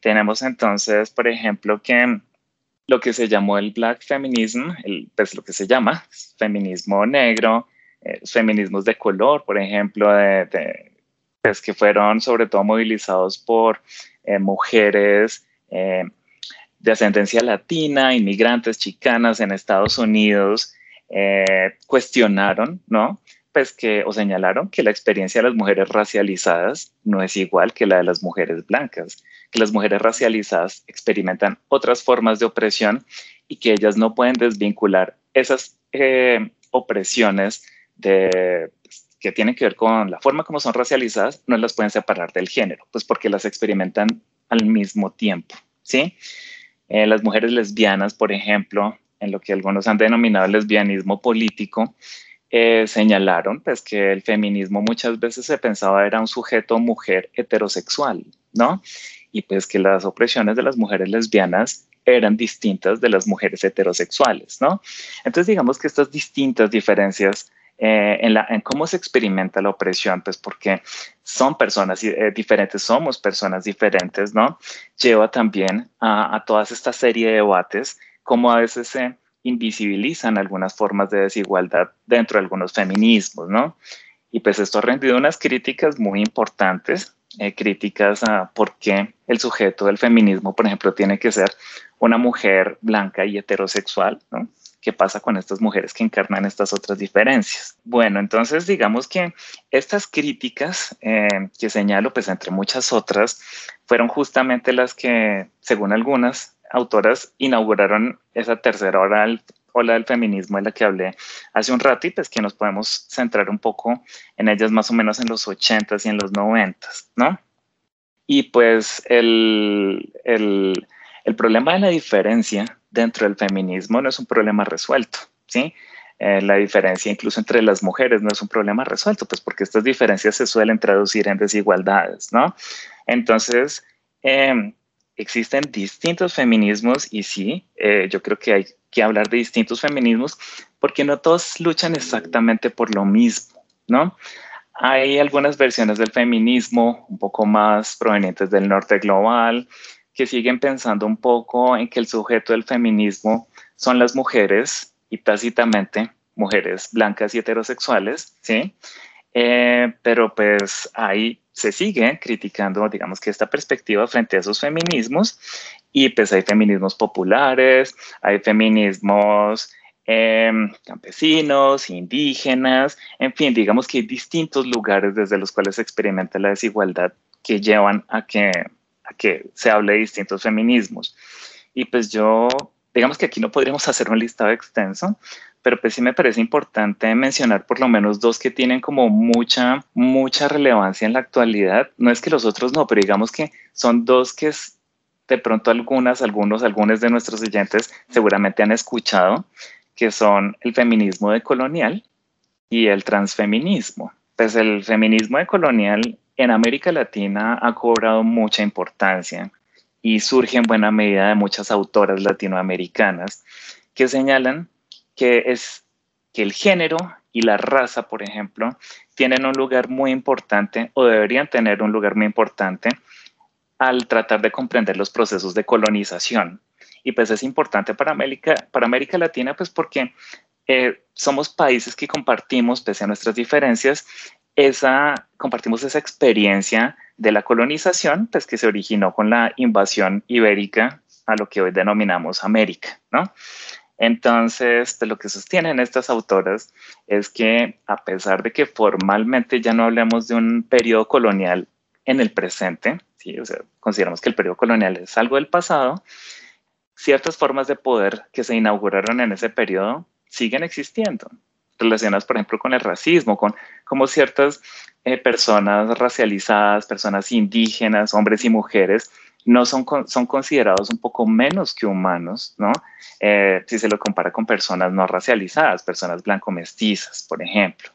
Tenemos 0.02 0.42
entonces, 0.42 1.10
por 1.12 1.28
ejemplo, 1.28 1.82
que 1.82 2.20
lo 2.88 3.00
que 3.00 3.14
se 3.14 3.28
llamó 3.28 3.58
el 3.58 3.72
Black 3.72 4.04
Feminism, 4.04 4.70
el, 4.84 5.10
pues 5.16 5.36
lo 5.36 5.44
que 5.44 5.54
se 5.54 5.68
llama 5.68 6.06
feminismo 6.38 7.06
negro, 7.06 7.68
eh, 8.02 8.20
feminismos 8.26 8.86
de 8.86 8.96
color, 8.96 9.44
por 9.46 9.60
ejemplo, 9.60 10.12
de, 10.12 10.94
pues 11.42 11.62
que 11.62 11.74
fueron 11.74 12.22
sobre 12.22 12.48
todo 12.48 12.64
movilizados 12.64 13.38
por 13.38 13.82
eh, 14.24 14.40
mujeres 14.40 15.44
de 15.70 16.92
ascendencia 16.92 17.42
latina, 17.42 18.16
inmigrantes 18.16 18.78
chicanas 18.78 19.42
en 19.42 19.52
Estados 19.52 19.98
Unidos, 19.98 20.77
eh, 21.10 21.74
cuestionaron, 21.86 22.82
¿no? 22.88 23.22
Pues 23.52 23.74
que, 23.74 24.04
o 24.06 24.14
señalaron 24.14 24.70
que 24.70 24.84
la 24.84 24.92
experiencia 24.92 25.42
de 25.42 25.50
las 25.50 25.58
mujeres 25.58 25.90
racializadas 25.90 26.94
no 27.04 27.24
es 27.24 27.36
igual 27.38 27.74
que 27.74 27.88
la 27.88 27.98
de 27.98 28.04
las 28.04 28.22
mujeres 28.22 28.66
blancas, 28.68 29.24
que 29.52 29.60
las 29.60 29.72
mujeres 29.72 30.02
racializadas 30.02 30.84
experimentan 30.88 31.58
otras 31.70 32.04
formas 32.04 32.40
de 32.40 32.46
opresión 32.46 33.06
y 33.48 33.58
que 33.58 33.72
ellas 33.72 33.98
no 33.98 34.14
pueden 34.14 34.34
desvincular 34.34 35.18
esas 35.34 35.80
eh, 35.92 36.52
opresiones 36.72 37.64
de, 37.96 38.72
pues, 38.84 39.08
que 39.20 39.32
tienen 39.32 39.56
que 39.56 39.66
ver 39.66 39.76
con 39.76 40.12
la 40.12 40.20
forma 40.20 40.44
como 40.44 40.60
son 40.60 40.74
racializadas, 40.74 41.44
no 41.48 41.58
las 41.58 41.74
pueden 41.74 41.90
separar 41.90 42.32
del 42.34 42.50
género, 42.50 42.86
pues 42.92 43.04
porque 43.04 43.30
las 43.30 43.46
experimentan 43.46 44.08
al 44.50 44.66
mismo 44.66 45.12
tiempo, 45.12 45.56
¿sí? 45.82 46.16
Eh, 46.90 47.08
las 47.08 47.24
mujeres 47.24 47.52
lesbianas, 47.52 48.14
por 48.14 48.32
ejemplo, 48.32 48.98
en 49.20 49.32
lo 49.32 49.40
que 49.40 49.54
algunos 49.54 49.88
han 49.88 49.98
denominado 49.98 50.48
lesbianismo 50.48 51.22
político, 51.22 51.96
eh, 52.50 52.86
señalaron 52.88 53.60
pues 53.60 53.82
que 53.82 54.14
el 54.14 54.22
feminismo 54.22 54.82
muchas 54.82 55.20
veces 55.20 55.46
se 55.46 55.58
pensaba 55.58 56.06
era 56.08 56.22
un 56.22 56.28
sujeto 56.28 56.80
mujer 56.80 57.30
heterosexual, 57.34 58.24
¿no? 58.54 58.82
Y 59.32 59.42
pues 59.42 59.68
que 59.68 59.80
las 59.80 60.06
opresiones 60.06 60.56
de 60.56 60.64
las 60.64 60.78
mujeres 60.78 61.10
lesbianas 61.10 61.88
eran 62.06 62.38
distintas 62.38 63.02
de 63.02 63.10
las 63.10 63.28
mujeres 63.28 63.64
heterosexuales, 63.66 64.62
¿no? 64.62 64.82
Entonces 65.26 65.48
digamos 65.48 65.78
que 65.78 65.88
estas 65.88 66.10
distintas 66.10 66.72
diferencias 66.72 67.52
eh, 67.78 68.18
en, 68.22 68.62
cómo 68.62 68.88
se 68.88 68.98
experimenta 68.98 69.62
la 69.62 69.70
opresión, 69.70 70.22
pues 70.22 70.38
porque 70.38 70.82
son 71.24 71.58
personas 71.58 72.04
eh, 72.04 72.32
diferentes, 72.34 72.82
somos 72.82 73.20
personas 73.20 73.66
diferentes, 73.66 74.34
¿no? 74.34 74.58
Lleva 75.00 75.30
también 75.30 75.90
a, 76.00 76.34
a 76.36 76.46
toda 76.46 76.64
esta 76.64 76.94
serie 76.94 77.28
de 77.28 77.34
debates 77.34 78.00
cómo 78.28 78.52
a 78.52 78.60
veces 78.60 78.90
se 78.90 79.16
invisibilizan 79.44 80.38
algunas 80.38 80.76
formas 80.76 81.10
de 81.10 81.22
desigualdad 81.22 81.92
dentro 82.06 82.38
de 82.38 82.44
algunos 82.44 82.74
feminismos, 82.74 83.48
¿no? 83.48 83.78
Y 84.30 84.42
pues 84.42 84.60
esto 84.60 84.80
ha 84.80 84.82
rendido 84.82 85.16
unas 85.16 85.38
críticas 85.38 85.98
muy 85.98 86.20
importantes, 86.20 87.16
eh, 87.40 87.56
críticas 87.56 88.24
a 88.24 88.52
por 88.54 88.76
qué 88.80 89.16
el 89.28 89.40
sujeto 89.40 89.86
del 89.86 89.98
feminismo, 89.98 90.54
por 90.54 90.66
ejemplo, 90.66 90.94
tiene 90.94 91.18
que 91.18 91.32
ser 91.32 91.52
una 92.00 92.18
mujer 92.18 92.78
blanca 92.82 93.24
y 93.24 93.38
heterosexual, 93.38 94.20
¿no? 94.30 94.50
¿Qué 94.82 94.92
pasa 94.92 95.22
con 95.22 95.38
estas 95.38 95.62
mujeres 95.62 95.94
que 95.94 96.04
encarnan 96.04 96.44
estas 96.44 96.74
otras 96.74 96.98
diferencias? 96.98 97.78
Bueno, 97.86 98.20
entonces 98.20 98.68
digamos 98.68 99.08
que 99.08 99.34
estas 99.72 100.06
críticas 100.06 100.98
eh, 101.00 101.50
que 101.58 101.70
señalo, 101.70 102.14
pues 102.14 102.28
entre 102.28 102.52
muchas 102.52 102.92
otras, 102.92 103.40
fueron 103.86 104.10
justamente 104.10 104.74
las 104.74 104.94
que, 104.94 105.50
según 105.62 105.94
algunas, 105.94 106.57
autoras 106.72 107.34
inauguraron 107.38 108.20
esa 108.34 108.56
tercera 108.58 109.00
ola 109.00 109.40
ola 109.78 109.94
del 109.94 110.06
feminismo 110.06 110.58
de 110.58 110.64
la 110.64 110.72
que 110.72 110.84
hablé 110.84 111.16
hace 111.54 111.72
un 111.72 111.80
rato 111.80 112.08
y 112.08 112.12
pues 112.12 112.30
que 112.30 112.42
nos 112.42 112.54
podemos 112.54 113.06
centrar 113.10 113.50
un 113.50 113.60
poco 113.60 114.04
en 114.36 114.50
ellas 114.50 114.72
más 114.72 114.90
o 114.90 114.94
menos 114.94 115.20
en 115.20 115.28
los 115.28 115.48
80s 115.48 116.06
y 116.06 116.10
en 116.10 116.18
los 116.18 116.34
90s, 116.34 117.10
¿no? 117.16 117.40
Y 118.26 118.44
pues 118.44 119.04
el, 119.06 120.14
el, 120.24 120.88
el 121.24 121.36
problema 121.36 121.74
de 121.74 121.80
la 121.80 121.88
diferencia 121.90 122.66
dentro 122.90 123.28
del 123.28 123.38
feminismo 123.38 124.02
no 124.02 124.10
es 124.10 124.20
un 124.20 124.26
problema 124.26 124.64
resuelto, 124.64 125.20
¿sí? 125.46 125.74
Eh, 126.20 126.42
la 126.42 126.56
diferencia 126.56 127.12
incluso 127.12 127.40
entre 127.40 127.62
las 127.62 127.84
mujeres 127.84 128.24
no 128.24 128.30
es 128.32 128.42
un 128.42 128.48
problema 128.48 128.84
resuelto, 128.84 129.26
pues 129.28 129.40
porque 129.40 129.64
estas 129.64 129.84
diferencias 129.84 130.36
se 130.36 130.48
suelen 130.48 130.80
traducir 130.80 131.28
en 131.28 131.38
desigualdades, 131.38 132.34
¿no? 132.34 132.56
Entonces, 133.06 133.86
eh, 134.24 134.74
existen 135.18 135.64
distintos 135.72 136.36
feminismos 136.36 137.08
y 137.12 137.24
sí, 137.24 137.68
eh, 137.76 138.08
yo 138.10 138.22
creo 138.22 138.38
que 138.38 138.54
hay 138.54 138.66
que 138.92 139.04
hablar 139.04 139.28
de 139.30 139.38
distintos 139.38 139.82
feminismos 139.82 140.38
porque 140.80 141.04
no 141.04 141.20
todos 141.20 141.60
luchan 141.60 141.96
exactamente 141.96 142.70
por 142.70 142.94
lo 142.96 143.04
mismo, 143.04 143.62
¿no? 143.88 144.16
Hay 144.74 145.18
algunas 145.18 145.58
versiones 145.58 145.98
del 145.98 146.12
feminismo 146.12 147.08
un 147.10 147.18
poco 147.18 147.46
más 147.48 147.98
provenientes 147.98 148.52
del 148.52 148.70
norte 148.70 149.00
global 149.00 149.68
que 150.14 150.28
siguen 150.28 150.60
pensando 150.60 151.06
un 151.06 151.18
poco 151.18 151.76
en 151.76 151.90
que 151.90 152.00
el 152.00 152.08
sujeto 152.08 152.54
del 152.54 152.64
feminismo 152.64 153.48
son 153.76 153.98
las 153.98 154.16
mujeres 154.16 154.94
y 155.10 155.18
tácitamente 155.18 156.12
mujeres 156.36 156.90
blancas 156.92 157.34
y 157.34 157.40
heterosexuales, 157.40 158.38
¿sí? 158.42 158.76
Eh, 159.34 159.94
pero 160.04 160.34
pues 160.34 160.90
ahí 160.94 161.42
se 161.58 161.72
sigue 161.72 162.20
criticando, 162.22 162.88
digamos 162.88 163.20
que 163.20 163.32
esta 163.32 163.50
perspectiva 163.50 164.06
frente 164.08 164.38
a 164.38 164.42
esos 164.42 164.60
feminismos 164.60 165.40
y 165.92 166.08
pues 166.10 166.32
hay 166.32 166.44
feminismos 166.44 166.94
populares, 166.94 167.96
hay 168.22 168.38
feminismos 168.38 169.74
em, 170.06 170.72
campesinos, 170.86 171.90
indígenas, 171.90 172.96
en 173.18 173.34
fin, 173.34 173.56
digamos 173.56 173.88
que 173.88 173.98
hay 173.98 174.04
distintos 174.06 174.68
lugares 174.68 175.16
desde 175.16 175.40
los 175.40 175.52
cuales 175.52 175.78
se 175.78 175.82
experimenta 175.82 176.38
la 176.38 176.50
desigualdad 176.50 177.12
que 177.42 177.60
llevan 177.60 178.06
a 178.08 178.28
que, 178.28 178.52
a 179.04 179.14
que 179.18 179.50
se 179.56 179.72
hable 179.72 179.94
de 179.94 180.00
distintos 180.00 180.44
feminismos. 180.44 181.16
Y 181.74 181.86
pues 181.86 182.12
yo, 182.12 182.50
digamos 182.94 183.18
que 183.18 183.26
aquí 183.26 183.40
no 183.40 183.52
podríamos 183.52 183.88
hacer 183.88 184.12
un 184.12 184.20
listado 184.20 184.52
extenso, 184.52 185.18
pero 185.62 185.80
pues 185.82 185.96
sí 185.96 186.02
me 186.02 186.14
parece 186.14 186.40
importante 186.40 187.14
mencionar 187.14 187.66
por 187.66 187.80
lo 187.80 187.88
menos 187.88 188.20
dos 188.20 188.40
que 188.40 188.52
tienen 188.52 188.80
como 188.80 189.10
mucha, 189.10 189.84
mucha 189.94 190.48
relevancia 190.48 191.06
en 191.06 191.14
la 191.14 191.20
actualidad. 191.20 191.90
No 191.98 192.12
es 192.12 192.22
que 192.22 192.30
los 192.30 192.46
otros 192.46 192.74
no, 192.74 192.88
pero 192.88 193.02
digamos 193.02 193.32
que 193.32 193.52
son 193.74 194.06
dos 194.06 194.34
que 194.34 194.52
de 195.28 195.38
pronto 195.38 195.72
algunas, 195.72 196.22
algunos, 196.22 196.64
algunos 196.64 197.02
de 197.02 197.10
nuestros 197.10 197.42
oyentes 197.42 197.94
seguramente 198.10 198.64
han 198.64 198.72
escuchado, 198.72 199.46
que 199.96 200.12
son 200.12 200.56
el 200.62 200.74
feminismo 200.74 201.32
decolonial 201.32 202.04
y 202.70 202.88
el 202.88 203.04
transfeminismo. 203.04 204.14
Pues 204.36 204.56
el 204.56 204.84
feminismo 204.84 205.38
decolonial 205.38 206.18
en 206.38 206.52
América 206.52 206.92
Latina 206.92 207.58
ha 207.62 207.74
cobrado 207.74 208.24
mucha 208.24 208.64
importancia 208.64 209.52
y 210.02 210.20
surge 210.20 210.58
en 210.58 210.64
buena 210.64 210.92
medida 210.92 211.28
de 211.28 211.36
muchas 211.36 211.72
autoras 211.72 212.22
latinoamericanas 212.22 213.44
que 213.94 214.08
señalan 214.08 214.70
que 215.18 215.44
es 215.48 215.84
que 216.32 216.44
el 216.44 216.54
género 216.54 216.98
y 217.34 217.42
la 217.42 217.58
raza, 217.58 218.04
por 218.04 218.24
ejemplo, 218.24 218.78
tienen 219.16 219.46
un 219.46 219.54
lugar 219.54 219.90
muy 219.90 220.12
importante 220.12 220.92
o 220.94 221.04
deberían 221.04 221.50
tener 221.50 221.84
un 221.84 221.92
lugar 221.92 222.16
muy 222.16 222.28
importante 222.28 222.90
al 223.80 224.08
tratar 224.08 224.42
de 224.42 224.52
comprender 224.52 224.96
los 224.96 225.10
procesos 225.10 225.54
de 225.54 225.66
colonización. 225.66 226.62
Y 227.04 227.12
pues 227.12 227.30
es 227.32 227.44
importante 227.44 227.94
para 227.94 228.12
América, 228.12 228.56
para 228.72 228.86
América 228.86 229.18
Latina, 229.18 229.56
pues 229.56 229.70
porque 229.70 230.14
eh, 230.68 231.04
somos 231.14 231.50
países 231.50 231.96
que 231.96 232.08
compartimos, 232.08 232.82
pese 232.82 233.04
a 233.04 233.08
nuestras 233.08 233.36
diferencias, 233.36 234.06
esa, 234.56 235.28
compartimos 235.38 235.84
esa 235.84 236.00
experiencia 236.00 236.98
de 237.18 237.32
la 237.32 237.44
colonización, 237.44 238.28
pues 238.28 238.46
que 238.46 238.58
se 238.58 238.68
originó 238.68 239.14
con 239.14 239.30
la 239.30 239.54
invasión 239.56 240.24
ibérica 240.28 241.02
a 241.26 241.36
lo 241.36 241.50
que 241.50 241.62
hoy 241.62 241.72
denominamos 241.72 242.44
América, 242.44 243.00
¿no? 243.12 243.24
Entonces, 243.98 244.98
lo 245.02 245.18
que 245.18 245.30
sostienen 245.30 245.80
estas 245.80 246.10
autoras 246.10 246.74
es 247.08 247.30
que 247.30 247.80
a 247.88 247.98
pesar 247.98 248.44
de 248.44 248.52
que 248.52 248.66
formalmente 248.66 249.60
ya 249.60 249.74
no 249.74 249.86
hablemos 249.86 250.28
de 250.28 250.36
un 250.36 250.64
periodo 250.64 251.08
colonial 251.08 251.68
en 252.06 252.22
el 252.22 252.32
presente, 252.32 253.00
¿sí? 253.18 253.36
consideramos 253.80 254.22
que 254.22 254.30
el 254.30 254.36
periodo 254.36 254.56
colonial 254.56 254.98
es 254.98 255.18
algo 255.18 255.36
del 255.36 255.48
pasado, 255.48 256.04
ciertas 256.96 257.38
formas 257.38 257.68
de 257.68 257.76
poder 257.76 258.24
que 258.32 258.44
se 258.44 258.56
inauguraron 258.56 259.20
en 259.22 259.32
ese 259.32 259.50
periodo 259.50 260.06
siguen 260.30 260.64
existiendo, 260.64 261.30
relacionadas, 261.80 262.26
por 262.26 262.38
ejemplo, 262.38 262.60
con 262.60 262.74
el 262.74 262.80
racismo, 262.80 263.38
con 263.38 263.56
como 263.84 264.08
ciertas 264.08 264.62
eh, 265.06 265.18
personas 265.18 265.98
racializadas, 265.98 266.86
personas 266.86 267.32
indígenas, 267.32 268.14
hombres 268.14 268.44
y 268.46 268.50
mujeres, 268.50 269.12
no 269.48 269.66
son, 269.66 269.86
son 270.08 270.26
considerados 270.26 270.90
un 270.90 270.98
poco 270.98 271.26
menos 271.26 271.74
que 271.74 271.86
humanos, 271.86 272.54
¿no? 272.58 272.74
Eh, 273.22 273.64
si 273.66 273.80
se 273.80 273.88
lo 273.88 273.98
compara 273.98 274.30
con 274.30 274.46
personas 274.46 274.92
no 274.92 275.08
racializadas, 275.08 275.84
personas 275.84 276.22
blanco-mestizas, 276.22 277.26
por 277.28 277.42
ejemplo. 277.42 277.90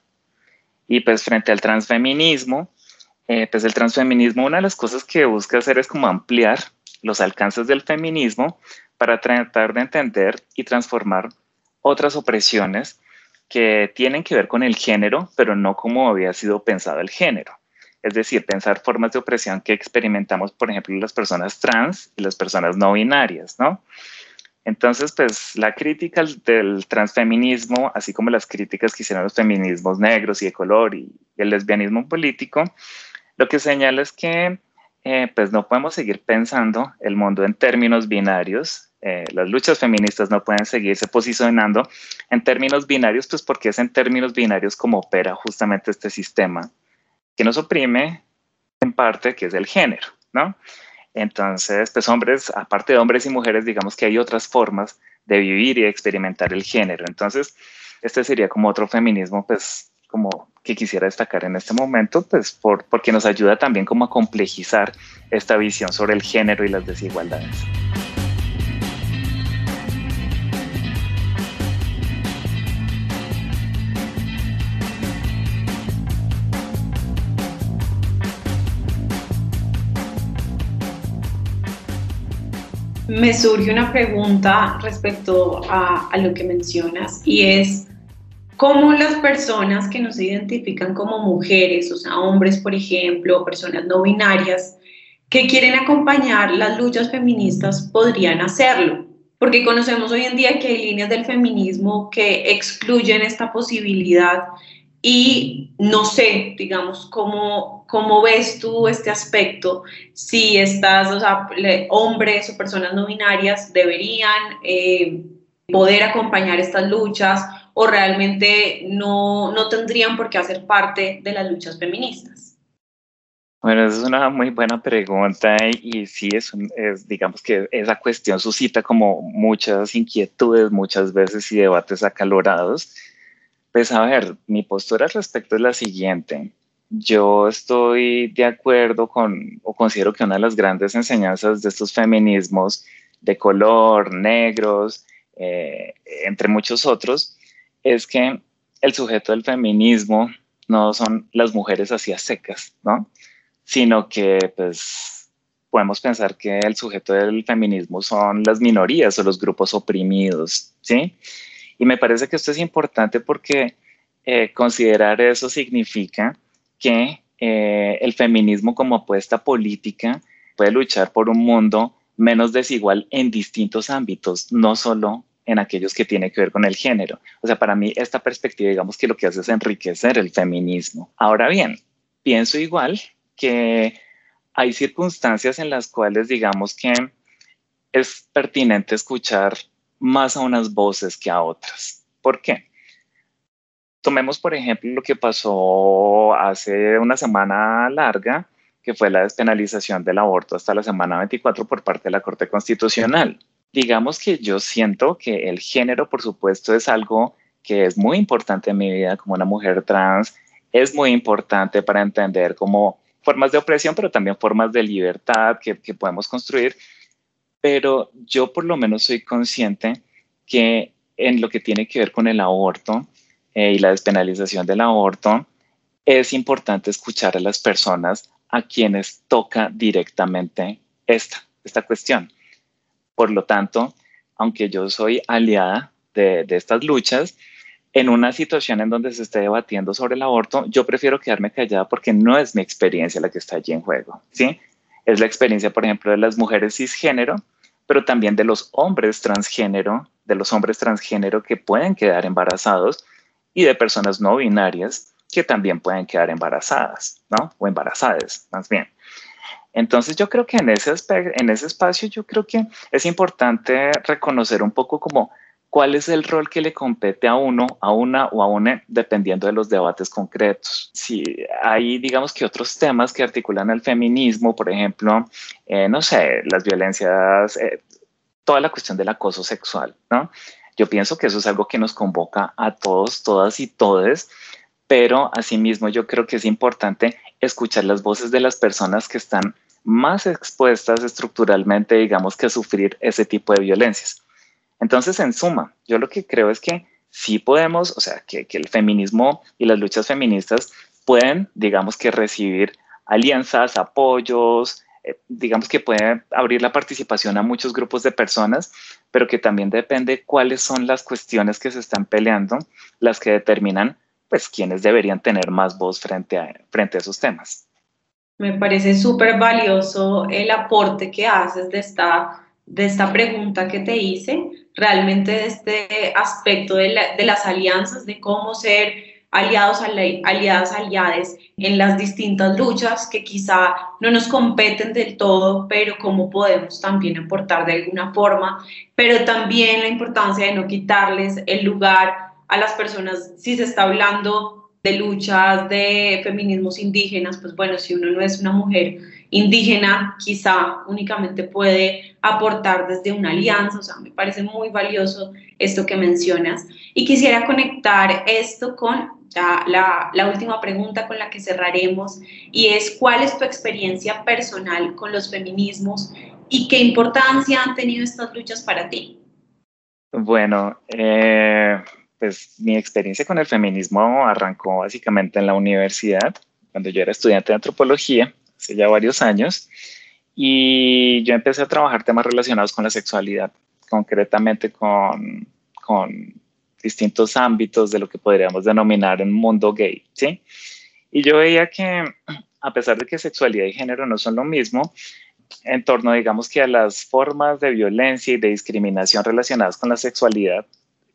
Y 0.89 1.01
pues 1.01 1.23
frente 1.23 1.53
al 1.53 1.61
transfeminismo, 1.61 2.71
eh, 3.29 3.47
pues 3.49 3.65
el 3.65 3.75
transfeminismo, 3.75 4.47
una 4.47 4.57
de 4.57 4.63
las 4.63 4.75
cosas 4.75 5.05
que 5.05 5.27
busca 5.27 5.59
hacer 5.59 5.79
es 5.79 5.87
como 5.87 6.07
ampliar 6.07 6.59
los 7.03 7.21
alcances 7.21 7.67
del 7.67 7.83
feminismo 7.83 8.59
para 8.97 9.21
tratar 9.21 9.75
de 9.75 9.83
entender 9.83 10.43
y 10.55 10.65
transformar 10.65 11.29
otras 11.83 12.17
opresiones 12.17 12.99
que 13.51 13.93
tienen 13.95 14.25
que 14.25 14.35
ver 14.35 14.49
con 14.49 14.63
el 14.63 14.75
género, 14.75 15.29
pero 15.37 15.55
no 15.55 15.77
como 15.77 16.09
había 16.09 16.33
sido 16.33 16.65
pensado 16.65 17.01
el 17.01 17.11
género 17.11 17.59
es 18.03 18.15
decir, 18.15 18.45
pensar 18.45 18.81
formas 18.81 19.13
de 19.13 19.21
opresión 19.21 19.61
que 19.61 19.73
experimentamos, 19.73 20.53
por 20.53 20.71
ejemplo, 20.71 20.95
las 20.97 21.13
personas 21.13 21.61
trans 21.61 22.13
y 22.17 22.23
las 22.23 22.35
personas 22.35 22.77
no 22.77 22.93
binarias, 22.93 23.59
¿no? 23.59 23.83
Entonces, 24.65 25.13
pues 25.13 25.57
la 25.57 25.75
crítica 25.75 26.25
del 26.45 26.87
transfeminismo, 26.87 27.91
así 27.95 28.13
como 28.13 28.31
las 28.31 28.47
críticas 28.47 28.95
que 28.95 29.03
hicieron 29.03 29.25
los 29.25 29.35
feminismos 29.35 29.99
negros 29.99 30.41
y 30.43 30.47
de 30.47 30.53
color 30.53 30.95
y, 30.95 31.11
el 31.37 31.51
lesbianismo 31.51 32.09
político, 32.09 32.63
lo 33.37 33.49
que 33.49 33.59
señala 33.59 34.03
es 34.03 34.13
que 34.13 34.59
eh, 35.03 35.29
pues 35.35 35.51
no 35.51 35.67
podemos 35.67 35.95
seguir 35.95 36.23
pensando 36.23 36.93
el 37.01 37.17
mundo 37.17 37.45
en 37.45 37.55
términos 37.55 38.07
binarios. 38.07 38.91
Eh, 39.01 39.25
las 39.33 39.49
luchas 39.49 39.81
feministas 39.81 40.31
no 40.31 40.45
pueden 40.45 40.65
seguirse 40.65 41.09
posicionando 41.09 41.89
en 42.31 42.45
términos 42.45 42.87
binarios, 42.87 43.27
pues 43.27 43.43
porque 43.43 43.71
es 43.71 43.79
en 43.81 43.89
términos 43.89 44.33
binarios 44.33 44.77
como 44.77 44.99
opera 44.99 45.35
justamente 45.35 45.91
este 45.91 46.11
sistema 46.11 46.71
que 47.37 47.45
nos 47.45 47.57
oprime 47.57 48.23
en 48.81 48.93
parte, 48.93 49.35
que 49.35 49.47
es 49.47 49.55
el 49.55 49.67
género, 49.67 50.09
¿no? 50.33 50.55
Entonces, 51.15 51.91
pues 51.91 52.09
hombres, 52.09 52.51
aparte 52.55 52.95
de 52.95 52.99
hombres 52.99 53.27
y 53.27 53.31
mujeres, 53.31 53.65
digamos 53.65 53.97
que 53.97 54.07
hay 54.07 54.19
otras 54.19 54.49
formas 54.49 54.99
de 55.27 55.39
vivir 55.39 55.79
y 55.79 55.85
experimentar 55.85 56.53
el 56.53 56.63
género. 56.63 57.05
Entonces, 57.07 57.55
este 58.01 58.25
sería 58.25 58.49
como 58.49 58.69
otro 58.69 58.89
feminismo, 58.89 59.47
pues, 59.47 59.93
como 60.09 60.53
que 60.63 60.75
quisiera 60.75 61.07
destacar 61.07 61.45
en 61.45 61.57
este 61.57 61.75
momento, 61.75 62.23
pues, 62.23 62.53
por, 62.53 62.85
porque 62.85 63.13
nos 63.13 63.27
ayuda 63.27 63.57
también 63.57 63.85
como 63.85 64.05
a 64.05 64.11
complejizar 64.11 64.93
esta 65.31 65.57
visión 65.57 65.93
sobre 65.93 66.15
el 66.15 66.23
género 66.23 66.65
y 66.65 66.69
las 66.69 66.87
desigualdades. 66.87 67.65
Me 83.09 83.35
surge 83.35 83.71
una 83.71 83.93
pregunta 83.93 84.79
respecto 84.83 85.61
a, 85.69 86.11
lo 86.19 86.33
que 86.35 86.45
mencionas 86.45 87.23
y 87.25 87.43
es 87.43 87.89
cómo 88.57 88.93
las 88.93 89.15
personas 89.17 89.89
que 89.89 89.99
nos 89.99 90.21
identifican 90.21 90.95
como 90.95 91.19
mujeres, 91.19 91.91
o 91.91 91.97
sea, 91.97 92.19
hombres, 92.19 92.59
por 92.59 92.75
ejemplo, 92.75 93.45
personas 93.45 93.87
no 93.87 94.03
binarias, 94.03 94.77
que 95.29 95.47
quieren 95.47 95.75
acompañar 95.75 96.53
las 96.53 96.79
luchas 96.79 97.11
feministas, 97.11 97.89
podrían 97.93 98.41
hacerlo. 98.41 99.07
Porque 99.39 99.65
conocemos 99.65 100.13
hoy 100.13 100.23
en 100.23 100.37
día 100.37 100.61
que 100.61 100.69
hay 100.69 100.87
líneas 100.87 101.09
del 101.09 101.25
feminismo 101.25 102.11
que 102.11 102.53
excluyen 102.53 103.23
esta 103.23 103.53
posibilidad 103.53 104.45
y 105.01 105.73
no 105.79 106.05
sé, 106.05 106.55
digamos, 106.57 107.07
cómo, 107.11 107.82
cómo 107.93 108.23
ves 108.23 108.59
tú 108.59 108.89
este 108.89 109.11
aspecto, 109.11 109.83
si 110.15 110.57
sea, 111.21 111.47
hombres 111.91 112.49
o 112.49 112.57
personas 112.57 112.95
no 112.95 113.05
binarias 113.05 113.71
deberían 113.71 114.57
eh, 114.65 115.23
poder 115.69 116.03
acompañar 116.03 116.59
estas 116.59 116.89
luchas 116.89 117.45
o 117.75 117.87
realmente 117.87 118.87
no, 118.89 119.53
no 119.53 119.69
tendrían 119.69 120.17
por 120.17 120.31
qué 120.31 120.39
hacer 120.39 120.65
parte 120.65 121.21
de 121.23 121.33
las 121.33 121.51
luchas 121.51 121.79
feministas. 121.79 122.57
Bueno, 123.61 123.85
esa 123.85 123.99
es 123.99 124.05
una 124.05 124.31
muy 124.31 124.49
buena 124.49 124.83
pregunta 124.83 125.59
y, 125.83 126.07
sí, 126.07 126.31
es, 126.33 126.51
es, 126.75 127.07
digamos 127.07 127.43
que 127.43 127.69
esa 127.71 127.97
cuestión 127.97 128.41
suscita 128.41 128.83
como 128.83 129.21
muchas 129.21 129.95
inquietudes 129.95 130.71
muchas 130.71 131.13
veces 131.13 131.53
y 131.53 131.59
debates 131.59 132.03
acalorados. 132.03 132.97
Pues 133.71 133.93
a 133.93 134.07
ver, 134.07 134.35
mi 134.47 134.63
postura 134.63 135.05
al 135.05 135.13
respecto 135.13 135.57
es 135.57 135.61
la 135.61 135.75
siguiente. 135.75 136.53
Yo 136.95 137.49
estoy 137.49 138.29
de 138.29 138.45
acuerdo 138.45 139.09
con, 139.09 139.59
o 139.63 139.73
considero 139.73 140.13
que 140.13 140.25
una 140.25 140.35
de 140.35 140.43
las 140.43 140.55
grandes 140.55 140.95
enseñanzas 140.95 141.63
de 141.63 141.71
estos 141.71 141.91
feminismos 141.91 142.85
de 143.23 143.39
color, 143.39 144.13
negros, 144.13 145.07
eh, 145.37 145.95
entre 146.27 146.49
muchos 146.49 146.85
otros, 146.85 147.39
es 147.83 148.07
que 148.07 148.39
el 148.83 148.93
sujeto 148.93 149.33
del 149.33 149.43
feminismo 149.43 150.31
no 150.69 150.93
son 150.93 151.29
las 151.33 151.55
mujeres 151.55 151.93
así 151.93 152.13
a 152.13 152.19
secas, 152.19 152.75
¿no? 152.83 153.09
sino 153.65 154.07
que 154.07 154.53
pues 154.55 155.31
podemos 155.71 155.99
pensar 155.99 156.37
que 156.37 156.59
el 156.59 156.77
sujeto 156.77 157.15
del 157.15 157.43
feminismo 157.45 158.03
son 158.03 158.43
las 158.45 158.61
minorías 158.61 159.19
o 159.19 159.23
los 159.23 159.41
grupos 159.41 159.73
oprimidos, 159.73 160.75
¿sí? 160.83 161.17
Y 161.79 161.87
me 161.87 161.97
parece 161.97 162.29
que 162.29 162.37
esto 162.37 162.51
es 162.51 162.59
importante 162.59 163.21
porque 163.21 163.77
eh, 164.25 164.53
considerar 164.53 165.23
eso 165.23 165.49
significa 165.49 166.37
que 166.83 167.23
eh, 167.39 167.99
el 168.01 168.13
feminismo 168.13 168.75
como 168.75 168.97
apuesta 168.97 169.39
política 169.39 170.21
puede 170.57 170.73
luchar 170.73 171.13
por 171.13 171.31
un 171.31 171.39
mundo 171.39 171.95
menos 172.17 172.53
desigual 172.53 173.07
en 173.11 173.31
distintos 173.31 173.89
ámbitos, 173.89 174.53
no 174.53 174.77
solo 174.77 175.25
en 175.47 175.59
aquellos 175.59 175.95
que 175.95 176.05
tienen 176.05 176.31
que 176.31 176.41
ver 176.41 176.53
con 176.53 176.65
el 176.65 176.77
género. 176.77 177.21
O 177.41 177.47
sea, 177.47 177.59
para 177.59 177.75
mí 177.75 177.93
esta 177.97 178.19
perspectiva, 178.19 178.71
digamos 178.71 178.99
que 178.99 179.09
lo 179.09 179.17
que 179.17 179.27
hace 179.27 179.41
es 179.41 179.49
enriquecer 179.49 180.19
el 180.19 180.31
feminismo. 180.31 181.13
Ahora 181.17 181.49
bien, 181.49 181.79
pienso 182.23 182.59
igual 182.59 183.01
que 183.37 183.99
hay 184.55 184.73
circunstancias 184.73 185.59
en 185.59 185.71
las 185.71 185.89
cuales 185.89 186.29
digamos 186.29 186.75
que 186.75 186.93
es 187.93 188.29
pertinente 188.33 188.95
escuchar 188.95 189.57
más 189.99 190.37
a 190.37 190.41
unas 190.41 190.75
voces 190.75 191.17
que 191.17 191.31
a 191.31 191.43
otras. 191.43 192.05
¿Por 192.21 192.43
qué? 192.43 192.72
Tomemos, 194.03 194.39
por 194.39 194.55
ejemplo, 194.55 194.91
lo 194.91 195.03
que 195.03 195.17
pasó 195.17 196.35
hace 196.35 196.99
una 196.99 197.17
semana 197.17 197.89
larga, 197.89 198.49
que 198.83 198.95
fue 198.95 199.11
la 199.11 199.23
despenalización 199.23 200.03
del 200.03 200.19
aborto 200.19 200.57
hasta 200.57 200.75
la 200.75 200.83
semana 200.83 201.19
24 201.19 201.65
por 201.65 201.83
parte 201.85 202.05
de 202.05 202.11
la 202.11 202.21
Corte 202.21 202.49
Constitucional. 202.49 203.39
Digamos 203.73 204.19
que 204.19 204.39
yo 204.39 204.59
siento 204.59 205.17
que 205.17 205.49
el 205.49 205.61
género, 205.61 206.11
por 206.11 206.21
supuesto, 206.21 206.75
es 206.75 206.89
algo 206.89 207.37
que 207.63 207.85
es 207.87 207.97
muy 207.97 208.19
importante 208.19 208.71
en 208.71 208.79
mi 208.79 208.93
vida 208.93 209.17
como 209.17 209.35
una 209.35 209.45
mujer 209.45 209.83
trans, 209.83 210.35
es 210.73 210.95
muy 210.95 211.11
importante 211.11 211.83
para 211.83 212.03
entender 212.03 212.55
cómo 212.55 212.99
formas 213.23 213.53
de 213.53 213.59
opresión, 213.59 213.95
pero 213.95 214.11
también 214.11 214.37
formas 214.37 214.73
de 214.73 214.83
libertad 214.83 215.59
que, 215.61 215.77
podemos 215.95 216.27
construir. 216.27 216.77
Pero 217.61 218.11
yo 218.27 218.53
por 218.53 218.65
lo 218.65 218.77
menos 218.77 219.05
soy 219.05 219.23
consciente 219.23 220.03
que 220.45 220.93
en 221.17 221.41
lo 221.41 221.49
que 221.49 221.61
tiene 221.61 221.87
que 221.87 222.01
ver 222.01 222.11
con 222.11 222.27
el 222.27 222.41
aborto 222.41 223.07
eh, 223.55 223.73
y 223.73 223.79
la 223.79 223.91
despenalización 223.91 224.67
del 224.67 224.81
aborto, 224.81 225.47
es 226.05 226.33
importante 226.33 226.91
escuchar 226.91 227.37
a 227.37 227.41
las 227.41 227.59
personas 227.59 228.31
a 228.49 228.63
quienes 228.63 229.23
toca 229.29 229.71
directamente 229.73 230.81
esta, 231.07 231.43
esta 231.65 231.83
cuestión. 231.83 232.33
Por 233.15 233.31
lo 233.31 233.45
tanto, 233.45 233.95
aunque 234.37 234.69
yo 234.69 234.89
soy 234.91 235.23
aliada 235.29 235.93
de, 236.15 236.45
de 236.45 236.57
estas 236.57 236.83
luchas, 236.85 237.37
en 237.93 238.09
una 238.09 238.33
situación 238.33 238.81
en 238.81 238.91
donde 238.91 239.13
se 239.13 239.23
esté 239.23 239.41
debatiendo 239.41 239.93
sobre 239.93 240.15
el 240.15 240.23
aborto, 240.23 240.65
yo 240.67 240.87
prefiero 240.87 241.21
quedarme 241.21 241.51
callada 241.51 241.89
porque 241.89 242.13
no 242.13 242.39
es 242.39 242.55
mi 242.55 242.63
experiencia 242.63 243.21
la 243.21 243.31
que 243.31 243.39
está 243.39 243.57
allí 243.57 243.73
en 243.73 243.83
juego, 243.83 244.23
¿sí? 244.31 244.59
Es 245.05 245.21
la 245.21 245.27
experiencia, 245.27 245.71
por 245.71 245.85
ejemplo, 245.85 246.11
de 246.11 246.17
las 246.17 246.39
mujeres 246.39 246.77
cisgénero, 246.77 247.37
pero 247.87 248.05
también 248.05 248.37
de 248.37 248.45
los 248.45 248.71
hombres 248.73 249.21
transgénero, 249.21 250.09
de 250.25 250.35
los 250.35 250.53
hombres 250.53 250.79
transgénero 250.79 251.43
que 251.43 251.57
pueden 251.57 251.95
quedar 251.95 252.25
embarazados 252.25 253.05
y 253.55 253.65
de 253.65 253.75
personas 253.75 254.21
no 254.21 254.37
binarias 254.37 255.15
que 255.31 255.43
también 255.43 255.81
pueden 255.81 256.07
quedar 256.07 256.31
embarazadas, 256.31 257.23
¿no? 257.31 257.53
O 257.59 257.67
embarazadas, 257.67 258.47
más 258.51 258.69
bien. 258.69 258.89
Entonces 259.73 260.17
yo 260.17 260.29
creo 260.29 260.45
que 260.47 260.59
en 260.59 260.69
ese, 260.69 260.93
en 261.09 261.51
ese 261.51 261.67
espacio 261.67 262.09
yo 262.09 262.25
creo 262.25 262.47
que 262.47 262.67
es 262.91 263.07
importante 263.07 263.91
reconocer 264.05 264.63
un 264.63 264.71
poco 264.71 265.01
como 265.01 265.31
cuál 265.71 265.95
es 265.95 266.11
el 266.11 266.23
rol 266.23 266.51
que 266.51 266.61
le 266.61 266.75
compete 266.75 267.27
a 267.27 267.35
uno, 267.35 267.67
a 267.81 267.93
una 267.93 268.27
o 268.27 268.43
a 268.43 268.47
una, 268.47 268.85
dependiendo 268.89 269.47
de 269.47 269.55
los 269.55 269.71
debates 269.71 270.11
concretos. 270.11 270.91
Si 270.93 271.25
hay, 271.63 271.97
digamos 271.97 272.35
que 272.35 272.45
otros 272.45 272.79
temas 272.79 273.11
que 273.11 273.23
articulan 273.23 273.71
el 273.71 273.81
feminismo, 273.81 274.55
por 274.55 274.69
ejemplo, 274.69 275.25
eh, 275.65 275.89
no 275.89 276.03
sé, 276.03 276.43
las 276.51 276.63
violencias, 276.63 277.57
eh, 277.57 277.83
toda 278.45 278.61
la 278.61 278.69
cuestión 278.69 278.99
del 278.99 279.09
acoso 279.09 279.43
sexual, 279.43 279.97
¿no? 280.11 280.31
Yo 280.77 280.87
pienso 280.87 281.19
que 281.19 281.27
eso 281.27 281.39
es 281.39 281.47
algo 281.47 281.69
que 281.69 281.79
nos 281.79 281.93
convoca 281.93 282.55
a 282.57 282.75
todos, 282.75 283.23
todas 283.23 283.61
y 283.61 283.67
todes, 283.67 284.31
pero 284.87 285.31
asimismo 285.35 285.89
yo 285.89 286.07
creo 286.07 286.27
que 286.27 286.37
es 286.37 286.45
importante 286.45 287.19
escuchar 287.41 287.85
las 287.85 288.03
voces 288.03 288.31
de 288.31 288.41
las 288.41 288.57
personas 288.57 289.09
que 289.09 289.19
están 289.19 289.55
más 289.85 290.27
expuestas 290.27 291.03
estructuralmente, 291.03 291.97
digamos, 291.97 292.37
que 292.37 292.47
a 292.47 292.51
sufrir 292.51 292.97
ese 293.01 293.25
tipo 293.25 293.53
de 293.53 293.63
violencias. 293.63 294.23
Entonces, 294.81 295.19
en 295.21 295.33
suma, 295.33 295.75
yo 295.87 295.99
lo 295.99 296.09
que 296.09 296.27
creo 296.27 296.51
es 296.51 296.61
que 296.61 296.87
sí 297.11 297.39
podemos, 297.39 297.97
o 297.97 298.01
sea, 298.01 298.23
que, 298.27 298.47
el 298.51 298.69
feminismo 298.69 299.43
y 299.59 299.67
las 299.67 299.79
luchas 299.79 300.07
feministas 300.07 300.73
pueden, 301.05 301.49
digamos 301.55 301.97
que 301.97 302.11
recibir 302.11 302.73
alianzas, 303.07 303.77
apoyos, 303.77 304.83
eh, 305.05 305.21
digamos 305.29 305.69
que 305.69 305.81
pueden 305.81 306.25
abrir 306.31 306.63
la 306.63 306.73
participación 306.73 307.37
a 307.37 307.43
muchos 307.43 307.73
grupos 307.73 308.03
de 308.03 308.13
personas, 308.13 308.73
pero 309.11 309.27
que 309.27 309.39
también 309.39 309.71
depende 309.71 310.25
cuáles 310.25 310.63
son 310.63 310.87
las 310.87 311.03
cuestiones 311.03 311.59
que 311.59 311.71
se 311.71 311.81
están 311.81 312.05
peleando, 312.05 312.59
las 313.01 313.21
que 313.21 313.33
determinan, 313.33 313.99
pues, 314.29 314.49
quiénes 314.49 314.83
deberían 314.83 315.21
tener 315.21 315.51
más 315.51 315.79
voz 315.79 316.01
frente 316.01 316.39
a, 316.39 316.55
frente 316.71 316.97
a 316.97 317.01
esos 317.01 317.19
temas. 317.19 317.69
Me 318.39 318.55
parece 318.55 318.95
súper 318.95 319.39
valioso 319.39 320.27
el 320.31 320.51
aporte 320.51 321.11
que 321.11 321.27
haces 321.27 321.69
de 321.69 321.79
esta 321.79 322.43
de 322.67 322.87
esta 322.87 323.13
pregunta 323.13 323.69
que 323.69 323.81
te 323.81 323.97
hice, 323.97 324.51
realmente 324.75 325.33
de 325.33 325.47
este 325.47 326.15
aspecto 326.17 326.77
de, 326.77 326.95
las 327.19 327.45
alianzas, 327.45 328.07
de 328.07 328.21
cómo 328.21 328.55
ser 328.55 329.12
aliados, 329.33 329.81
aliadas, 329.83 330.73
aliades 330.73 331.37
en 331.57 331.79
las 331.79 331.99
distintas 331.99 332.57
luchas 332.59 333.09
que 333.11 333.25
quizá 333.25 333.75
no 334.01 334.11
nos 334.11 334.29
competen 334.29 334.93
del 334.93 335.17
todo, 335.17 335.67
pero 335.69 335.97
cómo 335.99 336.31
podemos 336.31 336.81
también 336.81 337.19
aportar 337.19 337.67
de 337.67 337.73
alguna 337.73 338.13
forma, 338.13 338.65
pero 338.95 339.25
también 339.25 339.81
la 339.81 339.89
importancia 339.89 340.47
de 340.47 340.55
no 340.55 340.67
quitarles 340.67 341.43
el 341.47 341.65
lugar 341.65 342.15
a 342.49 342.59
las 342.59 342.73
personas 342.73 343.33
si 343.39 343.57
se 343.57 343.65
está 343.65 343.85
hablando 343.85 344.71
de 344.83 344.99
luchas 344.99 345.69
de 345.69 346.21
feminismos 346.25 346.79
indígenas, 346.79 347.39
pues 347.39 347.57
bueno, 347.57 347.79
si 347.79 347.95
uno 347.95 348.11
no 348.11 348.21
es 348.21 348.41
una 348.41 348.53
mujer 348.53 348.99
indígena 349.31 350.17
quizá 350.23 350.79
únicamente 350.89 351.45
puede 351.45 352.17
aportar 352.21 352.87
desde 352.87 353.13
una 353.13 353.31
alianza, 353.31 353.79
o 353.79 353.83
sea, 353.83 353.97
me 353.97 354.11
parece 354.11 354.43
muy 354.43 354.69
valioso 354.69 355.33
esto 355.59 355.87
que 355.87 355.97
mencionas. 355.97 356.67
Y 356.93 357.07
quisiera 357.07 357.47
conectar 357.47 358.25
esto 358.27 358.77
con 358.77 359.22
la, 359.35 360.31
última 360.33 360.61
pregunta 360.61 361.07
con 361.07 361.19
la 361.19 361.31
que 361.31 361.41
cerraremos 361.41 362.21
y 362.51 362.69
es 362.69 362.97
cuál 362.99 363.23
es 363.23 363.37
tu 363.39 363.45
experiencia 363.45 364.25
personal 364.25 364.95
con 364.95 365.13
los 365.13 365.31
feminismos 365.31 366.13
y 366.49 366.69
qué 366.69 366.79
importancia 366.79 367.63
han 367.63 367.75
tenido 367.75 368.05
estas 368.05 368.35
luchas 368.35 368.63
para 368.63 368.89
ti. 368.89 369.19
Bueno, 370.13 370.81
eh, 370.89 371.83
pues 372.19 372.57
mi 372.59 372.77
experiencia 372.77 373.25
con 373.25 373.39
el 373.39 373.47
feminismo 373.47 374.27
arrancó 374.27 374.79
básicamente 374.79 375.39
en 375.39 375.47
la 375.47 375.55
universidad, 375.55 376.35
cuando 376.71 376.91
yo 376.91 377.03
era 377.03 377.13
estudiante 377.13 377.53
de 377.53 377.55
antropología 377.55 378.35
hace 378.57 378.77
ya 378.77 378.89
varios 378.89 379.23
años, 379.23 379.69
y 380.35 381.23
yo 381.25 381.35
empecé 381.35 381.63
a 381.63 381.69
trabajar 381.69 382.05
temas 382.05 382.27
relacionados 382.27 382.73
con 382.73 382.85
la 382.85 382.91
sexualidad, 382.91 383.53
concretamente 383.89 384.71
con, 384.71 385.47
con 385.75 386.42
distintos 386.83 387.37
ámbitos 387.37 387.91
de 387.91 387.99
lo 387.99 388.09
que 388.09 388.19
podríamos 388.19 388.65
denominar 388.65 389.23
un 389.23 389.33
mundo 389.33 389.73
gay, 389.73 390.05
¿sí? 390.13 390.43
Y 391.11 391.23
yo 391.23 391.39
veía 391.39 391.69
que 391.69 392.05
a 392.61 392.73
pesar 392.73 392.99
de 392.99 393.07
que 393.07 393.19
sexualidad 393.19 393.67
y 393.67 393.73
género 393.73 394.07
no 394.07 394.19
son 394.19 394.37
lo 394.37 394.45
mismo, 394.45 394.93
en 395.65 395.85
torno, 395.85 396.13
digamos 396.13 396.49
que 396.49 396.63
a 396.63 396.67
las 396.67 397.05
formas 397.05 397.61
de 397.61 397.71
violencia 397.71 398.35
y 398.35 398.39
de 398.39 398.49
discriminación 398.49 399.23
relacionadas 399.23 399.77
con 399.77 399.91
la 399.91 399.97
sexualidad, 399.97 400.67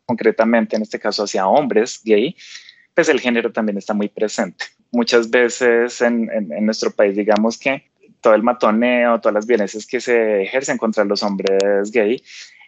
concretamente 0.06 0.75
en 0.75 0.84
este 0.84 0.99
caso 0.99 1.23
hacia 1.23 1.47
hombres 1.47 2.01
gay, 2.03 2.36
pues 2.93 3.10
el 3.10 3.19
género 3.19 3.51
también 3.51 3.77
está 3.77 3.93
muy 3.93 4.10
presente 4.10 4.65
muchas 4.91 5.30
veces 5.30 6.01
en, 6.01 6.30
nuestro 6.65 6.91
país, 6.91 7.15
digamos 7.15 7.58
que 7.58 7.84
todo 8.21 8.34
el 8.34 8.43
matoneo, 8.43 9.19
todas 9.19 9.34
las 9.34 9.45
violencias 9.45 9.86
que 9.86 9.99
se 9.99 10.43
ejercen 10.43 10.77
contra 10.77 11.03
los 11.03 11.23
hombres 11.23 11.91
gay, 11.91 12.21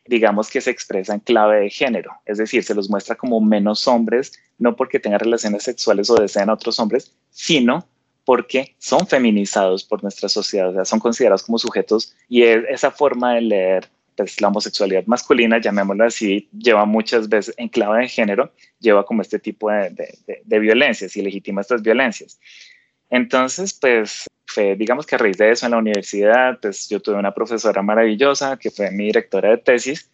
digamos 0.10 0.50
que 0.50 0.60
se 0.60 0.72
expresa 0.72 1.14
en 1.14 1.20
clave 1.20 1.62
de 1.62 1.70
género, 1.70 2.12
es 2.26 2.40
decir, 2.40 2.64
se 2.64 2.74
los 2.74 2.90
muestra 2.90 3.16
como 3.16 3.40
menos 3.40 3.88
hombres, 3.88 4.34
no 4.58 4.76
porque 4.76 5.00
tengan 5.00 5.20
relaciones 5.20 5.64
sexuales 5.64 6.10
o 6.10 6.16
deseen 6.16 6.50
a 6.50 6.54
otros 6.54 6.80
hombres, 6.80 7.14
sino 7.30 7.86
porque 8.26 8.76
son 8.80 9.08
feminizados 9.08 9.84
por 9.84 10.02
nuestra 10.02 10.28
sociedad, 10.28 10.84
son 10.84 11.00
considerados 11.00 11.44
como 11.44 11.60
sujetos 11.60 12.16
y 12.28 12.42
esa 12.42 12.90
forma 12.90 13.36
de 13.36 13.42
leer 13.42 13.90
pues, 14.16 14.42
la 14.42 14.48
homosexualidad 14.48 15.06
masculina, 15.06 15.62
llamémoslo 15.62 16.04
así, 16.06 16.50
lleva 16.52 16.86
muchas 16.86 17.30
veces 17.30 17.54
en 17.58 17.70
clave 17.70 18.02
de 18.02 18.10
género, 18.10 18.52
lleva 18.80 19.06
como 19.06 19.22
este 19.22 19.38
tipo 19.38 19.70
de, 19.70 20.18
de 20.44 20.60
violencias 20.60 21.16
y 21.16 21.22
legitima 21.22 21.62
estas 21.62 21.84
violencias. 21.84 22.40
Entonces, 23.10 23.74
pues, 23.74 24.28
fue, 24.46 24.76
digamos 24.76 25.06
que 25.06 25.16
a 25.16 25.18
raíz 25.18 25.38
de 25.38 25.52
eso 25.52 25.66
en 25.66 25.72
la 25.72 25.78
universidad, 25.78 26.60
pues 26.60 26.90
yo 26.90 27.00
tuve 27.00 27.16
una 27.16 27.34
profesora 27.34 27.82
maravillosa 27.82 28.58
que 28.58 28.72
fue 28.72 28.92
mi 28.92 29.06
directora 29.06 29.50
de 29.50 29.58
tesis 29.58 30.10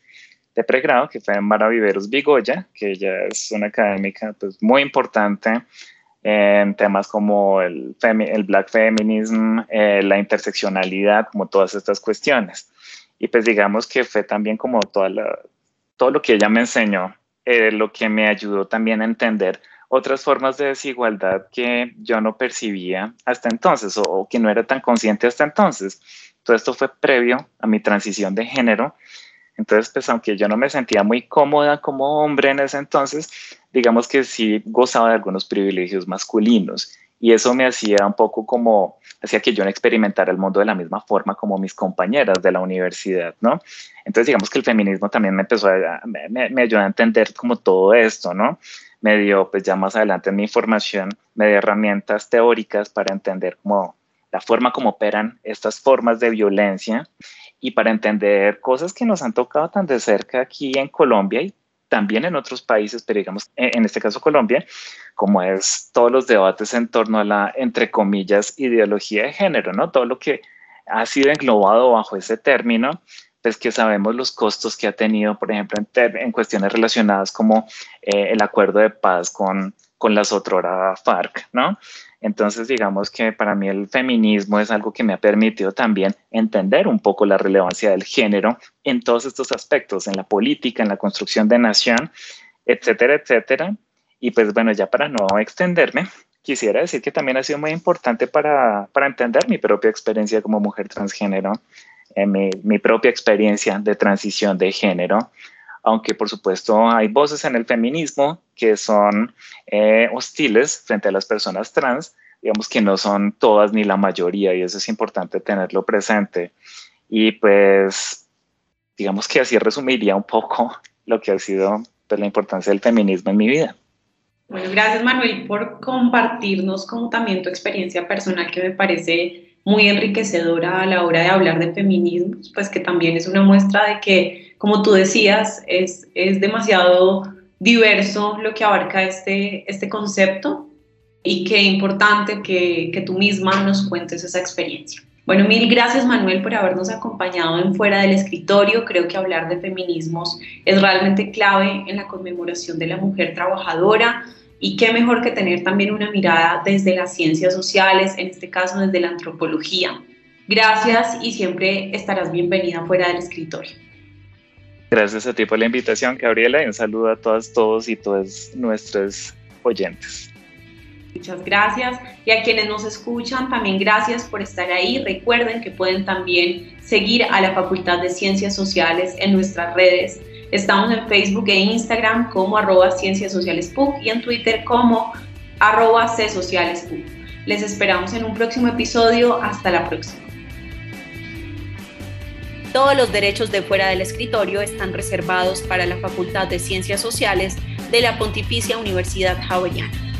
de 0.55 0.63
pregrado, 0.63 1.09
que 1.09 1.19
fue 1.19 1.39
Mara 1.41 1.67
Viveros 1.67 2.09
Bigoya, 2.09 2.67
que 2.73 2.91
ella 2.91 3.25
es 3.25 3.51
una 3.51 3.67
académica 3.67 4.33
pues, 4.39 4.61
muy 4.61 4.81
importante 4.81 5.63
en 6.23 6.73
temas 6.75 7.07
como 7.07 7.61
el, 7.61 7.95
el 8.01 8.43
black 8.45 8.69
feminism, 8.69 9.59
eh, 9.69 10.01
la 10.01 10.17
interseccionalidad, 10.17 11.27
como 11.31 11.47
todas 11.47 11.75
estas 11.75 11.99
cuestiones. 11.99 12.71
Y 13.19 13.27
pues 13.27 13.45
digamos 13.45 13.85
que 13.85 14.03
fue 14.03 14.23
también 14.23 14.57
como 14.57 14.79
toda 14.79 15.09
la, 15.09 15.39
todo 15.97 16.11
lo 16.11 16.21
que 16.21 16.33
ella 16.33 16.49
me 16.49 16.61
enseñó, 16.61 17.15
eh, 17.45 17.71
lo 17.71 17.91
que 17.91 18.09
me 18.09 18.27
ayudó 18.27 18.65
también 18.65 19.01
a 19.01 19.05
entender 19.05 19.61
otras 19.89 20.23
formas 20.23 20.57
de 20.57 20.67
desigualdad 20.67 21.47
que 21.51 21.93
yo 21.97 22.21
no 22.21 22.37
percibía 22.37 23.13
hasta 23.25 23.49
entonces 23.49 23.97
o, 23.97 24.27
que 24.29 24.39
no 24.39 24.49
era 24.49 24.65
tan 24.65 24.81
consciente 24.81 25.27
hasta 25.27 25.43
entonces. 25.43 26.01
Todo 26.43 26.55
esto 26.55 26.73
fue 26.73 26.89
previo 26.89 27.49
a 27.59 27.67
mi 27.67 27.79
transición 27.79 28.35
de 28.35 28.45
género. 28.45 28.95
Entonces, 29.57 29.91
pues 29.93 30.09
aunque 30.09 30.35
yo 30.35 30.47
no 30.47 30.57
me 30.57 30.69
sentía 30.69 31.03
muy 31.03 31.27
cómoda 31.27 31.79
como 31.79 32.23
hombre 32.23 32.51
en 32.51 32.59
ese 32.59 32.77
entonces, 32.77 33.29
digamos 33.71 34.07
que 34.07 34.23
sí 34.23 34.61
gozaba 34.65 35.09
de 35.09 35.15
algunos 35.15 35.45
privilegios 35.45 36.07
masculinos 36.07 36.97
y 37.25 37.33
eso 37.33 37.55
me 37.55 37.65
hacía 37.65 38.05
un 38.05 38.13
poco 38.13 38.45
como, 38.45 38.99
hacía 39.19 39.39
que 39.39 39.51
yo 39.51 39.63
no 39.63 39.69
experimentara 39.71 40.31
el 40.31 40.37
mundo 40.37 40.59
de 40.59 40.67
la 40.67 40.75
misma 40.75 41.01
forma 41.01 41.33
como 41.33 41.57
mis 41.57 41.73
compañeras 41.73 42.39
de 42.39 42.51
la 42.51 42.59
universidad, 42.59 43.33
¿no? 43.41 43.59
Entonces 44.05 44.27
digamos 44.27 44.47
que 44.47 44.59
el 44.59 44.63
feminismo 44.63 45.09
también 45.09 45.33
me 45.33 45.41
empezó 45.41 45.69
a, 45.69 46.01
me, 46.05 46.29
me 46.29 46.61
ayudó 46.61 46.81
a 46.81 46.85
entender 46.85 47.33
como 47.33 47.55
todo 47.55 47.95
esto, 47.95 48.35
¿no? 48.35 48.59
Me 49.01 49.17
dio, 49.17 49.49
pues 49.49 49.63
ya 49.63 49.75
más 49.75 49.95
adelante 49.95 50.29
en 50.29 50.35
mi 50.35 50.47
formación, 50.47 51.09
me 51.33 51.47
dio 51.47 51.57
herramientas 51.57 52.29
teóricas 52.29 52.89
para 52.89 53.11
entender 53.11 53.57
cómo 53.63 53.95
la 54.31 54.39
forma 54.39 54.71
como 54.71 54.89
operan 54.89 55.39
estas 55.41 55.79
formas 55.79 56.19
de 56.19 56.29
violencia 56.29 57.09
y 57.59 57.71
para 57.71 57.89
entender 57.89 58.59
cosas 58.59 58.93
que 58.93 59.03
nos 59.03 59.23
han 59.23 59.33
tocado 59.33 59.71
tan 59.71 59.87
de 59.87 59.99
cerca 59.99 60.41
aquí 60.41 60.73
en 60.75 60.89
Colombia 60.89 61.41
y 61.41 61.55
también 61.95 62.25
en 62.25 62.35
otros 62.35 62.61
países, 62.61 63.03
pero 63.03 63.19
digamos, 63.19 63.49
en 63.55 63.85
este 63.85 64.01
caso 64.01 64.19
Colombia, 64.19 64.65
como 65.13 65.41
es 65.41 65.91
todos 65.93 66.11
los 66.11 66.27
debates 66.27 66.73
en 66.73 66.89
torno 66.89 67.19
a 67.19 67.23
la, 67.23 67.53
entre 67.55 67.89
comillas, 67.89 68.59
ideología 68.59 69.23
de 69.23 69.31
género, 69.31 69.71
¿no? 69.71 69.91
Todo 69.91 70.03
lo 70.03 70.19
que 70.19 70.41
ha 70.87 71.05
sido 71.05 71.31
englobado 71.31 71.93
bajo 71.93 72.17
ese 72.17 72.35
término, 72.35 73.01
pues 73.41 73.55
que 73.55 73.71
sabemos 73.71 74.13
los 74.13 74.33
costos 74.33 74.75
que 74.75 74.87
ha 74.87 74.91
tenido, 74.91 75.39
por 75.39 75.53
ejemplo, 75.53 75.81
en, 75.81 76.17
en 76.17 76.33
cuestiones 76.33 76.73
relacionadas 76.73 77.31
como 77.31 77.65
eh, 78.01 78.31
el 78.33 78.41
acuerdo 78.41 78.79
de 78.79 78.89
paz 78.89 79.31
con, 79.31 79.73
con 79.97 80.13
las 80.13 80.31
otrora 80.31 80.95
FARC, 80.95 81.47
¿no? 81.53 81.77
Entonces, 82.21 82.67
digamos 82.67 83.11
que 83.11 83.31
para 83.31 83.55
mí 83.55 83.69
el 83.69 83.87
feminismo 83.87 84.59
es 84.59 84.71
algo 84.71 84.91
que 84.91 85.03
me 85.03 85.13
ha 85.13 85.17
permitido 85.17 85.71
también 85.71 86.15
entender 86.31 86.87
un 86.87 86.99
poco 86.99 87.25
la 87.25 87.37
relevancia 87.37 87.91
del 87.91 88.03
género 88.03 88.57
en 88.83 89.01
todos 89.01 89.25
estos 89.25 89.51
aspectos, 89.51 90.07
en 90.07 90.15
la 90.15 90.23
política, 90.23 90.81
en 90.81 90.89
la 90.89 90.97
construcción 90.97 91.47
de 91.47 91.59
nación, 91.59 92.11
etcétera, 92.65 93.15
etcétera. 93.15 93.75
Y 94.19 94.31
pues 94.31 94.53
bueno, 94.53 94.71
ya 94.71 94.87
para 94.87 95.07
no 95.07 95.27
extenderme, 95.39 96.07
quisiera 96.41 96.81
decir 96.81 97.01
que 97.01 97.11
también 97.11 97.37
ha 97.37 97.43
sido 97.43 97.59
muy 97.59 97.71
importante 97.71 98.27
para, 98.27 98.87
para 98.91 99.07
entender 99.07 99.47
mi 99.47 99.57
propia 99.57 99.89
experiencia 99.89 100.41
como 100.41 100.59
mujer 100.59 100.87
transgénero, 100.87 101.53
eh, 102.15 102.25
mi, 102.25 102.49
mi 102.63 102.79
propia 102.79 103.09
experiencia 103.09 103.77
de 103.79 103.95
transición 103.95 104.57
de 104.57 104.71
género, 104.71 105.31
aunque 105.85 106.15
por 106.15 106.27
supuesto 106.27 106.89
hay 106.89 107.07
voces 107.07 107.45
en 107.45 107.55
el 107.55 107.65
feminismo 107.65 108.41
que 108.55 108.75
son 108.75 109.33
eh, 109.67 110.09
hostiles 110.11 110.83
frente 110.83 111.09
a 111.09 111.11
las 111.11 111.25
personas 111.25 111.71
trans, 111.71 112.15
digamos 112.41 112.67
que 112.67 112.81
no 112.81 112.97
son 112.97 113.31
todas 113.33 113.71
ni 113.71 113.83
la 113.83 113.95
mayoría 113.95 114.53
y 114.55 114.63
eso 114.63 114.79
es 114.79 114.89
importante 114.89 115.39
tenerlo 115.39 115.85
presente. 115.85 116.51
Y 117.07 117.33
pues 117.33 118.27
digamos 118.97 119.27
que 119.27 119.41
así 119.41 119.59
resumiría 119.59 120.15
un 120.15 120.23
poco 120.23 120.75
lo 121.05 121.21
que 121.21 121.31
ha 121.31 121.39
sido 121.39 121.83
pues, 122.07 122.19
la 122.19 122.25
importancia 122.25 122.71
del 122.71 122.81
feminismo 122.81 123.29
en 123.29 123.37
mi 123.37 123.47
vida. 123.47 123.75
Bueno, 124.47 124.69
gracias 124.71 125.03
Manuel 125.03 125.45
por 125.45 125.79
compartirnos 125.81 126.87
como 126.87 127.09
también 127.09 127.43
tu 127.43 127.49
experiencia 127.49 128.07
personal 128.07 128.49
que 128.49 128.63
me 128.63 128.71
parece 128.71 129.55
muy 129.65 129.87
enriquecedora 129.87 130.81
a 130.81 130.85
la 130.87 131.03
hora 131.03 131.21
de 131.21 131.27
hablar 131.27 131.59
de 131.59 131.73
feminismo, 131.73 132.37
pues 132.55 132.69
que 132.69 132.79
también 132.79 133.17
es 133.17 133.27
una 133.27 133.41
muestra 133.43 133.87
de 133.87 133.99
que 133.99 134.54
como 134.65 134.81
tú 134.81 134.93
decías, 134.93 135.61
es, 135.67 136.07
es 136.15 136.41
demasiado 136.41 137.31
diverso 137.59 138.39
lo 138.41 138.51
que 138.55 138.63
abarca 138.63 139.03
este, 139.03 139.63
este 139.71 139.87
concepto 139.87 140.67
y 141.21 141.43
qué 141.43 141.61
importante 141.61 142.41
que, 142.41 142.89
que 142.91 143.01
tú 143.01 143.13
misma 143.13 143.61
nos 143.61 143.87
cuentes 143.87 144.23
esa 144.23 144.39
experiencia. 144.39 145.03
Bueno, 145.27 145.47
mil 145.47 145.69
gracias 145.69 146.03
Manuel 146.07 146.41
por 146.41 146.55
habernos 146.55 146.89
acompañado 146.89 147.59
en 147.59 147.75
Fuera 147.75 148.01
del 148.01 148.13
Escritorio. 148.13 148.85
Creo 148.85 149.07
que 149.07 149.15
hablar 149.15 149.49
de 149.49 149.59
feminismos 149.59 150.39
es 150.65 150.81
realmente 150.81 151.29
clave 151.29 151.83
en 151.85 151.97
la 151.97 152.07
conmemoración 152.07 152.79
de 152.79 152.87
la 152.87 152.97
mujer 152.97 153.35
trabajadora 153.35 154.25
y 154.59 154.77
qué 154.77 154.91
mejor 154.91 155.21
que 155.21 155.29
tener 155.29 155.63
también 155.63 155.93
una 155.93 156.09
mirada 156.09 156.63
desde 156.65 156.95
las 156.95 157.13
ciencias 157.13 157.53
sociales, 157.53 158.15
en 158.17 158.29
este 158.29 158.49
caso 158.49 158.79
desde 158.79 158.99
la 158.99 159.09
antropología. 159.09 160.01
Gracias 160.47 161.19
y 161.21 161.33
siempre 161.33 161.95
estarás 161.95 162.31
bienvenida 162.31 162.83
fuera 162.87 163.09
del 163.09 163.17
escritorio. 163.17 163.84
Gracias 164.95 165.27
a 165.27 165.33
ti 165.33 165.45
por 165.45 165.59
la 165.59 165.65
invitación, 165.65 166.17
Gabriela, 166.17 166.63
y 166.63 166.67
un 166.67 166.73
saludo 166.73 167.09
a 167.09 167.17
todas, 167.17 167.51
todos 167.51 167.89
y 167.89 167.97
todas 167.97 168.51
nuestros 168.55 169.33
oyentes. 169.63 170.31
Muchas 171.13 171.43
gracias. 171.43 171.99
Y 172.23 172.31
a 172.31 172.43
quienes 172.43 172.69
nos 172.69 172.85
escuchan, 172.85 173.49
también 173.49 173.77
gracias 173.77 174.23
por 174.23 174.41
estar 174.41 174.71
ahí. 174.71 175.03
Recuerden 175.03 175.59
que 175.59 175.71
pueden 175.71 176.05
también 176.05 176.77
seguir 176.81 177.25
a 177.25 177.41
la 177.41 177.53
Facultad 177.53 178.01
de 178.01 178.09
Ciencias 178.09 178.55
Sociales 178.55 179.15
en 179.19 179.33
nuestras 179.33 179.75
redes. 179.75 180.21
Estamos 180.51 180.89
en 180.89 181.05
Facebook 181.09 181.49
e 181.49 181.59
Instagram 181.59 182.29
como 182.29 182.57
arroba 182.57 182.91
Ciencias 182.91 183.33
Sociales 183.33 183.73
PUC 183.75 184.01
y 184.01 184.11
en 184.11 184.21
Twitter 184.21 184.63
como 184.63 185.11
arroba 185.59 186.07
C 186.07 186.27
PUC. 186.33 187.03
Les 187.45 187.61
esperamos 187.61 188.13
en 188.13 188.23
un 188.23 188.33
próximo 188.33 188.69
episodio. 188.69 189.43
Hasta 189.43 189.71
la 189.71 189.89
próxima. 189.89 190.24
Todos 192.75 192.97
los 192.97 193.09
derechos 193.09 193.53
de 193.53 193.61
fuera 193.61 193.87
del 193.87 194.01
escritorio 194.01 194.59
están 194.59 194.91
reservados 194.91 195.61
para 195.61 195.85
la 195.85 195.95
Facultad 195.95 196.49
de 196.49 196.59
Ciencias 196.59 196.99
Sociales 196.99 197.55
de 197.89 198.01
la 198.01 198.17
Pontificia 198.17 198.77
Universidad 198.77 199.41
Javeriana. 199.47 200.14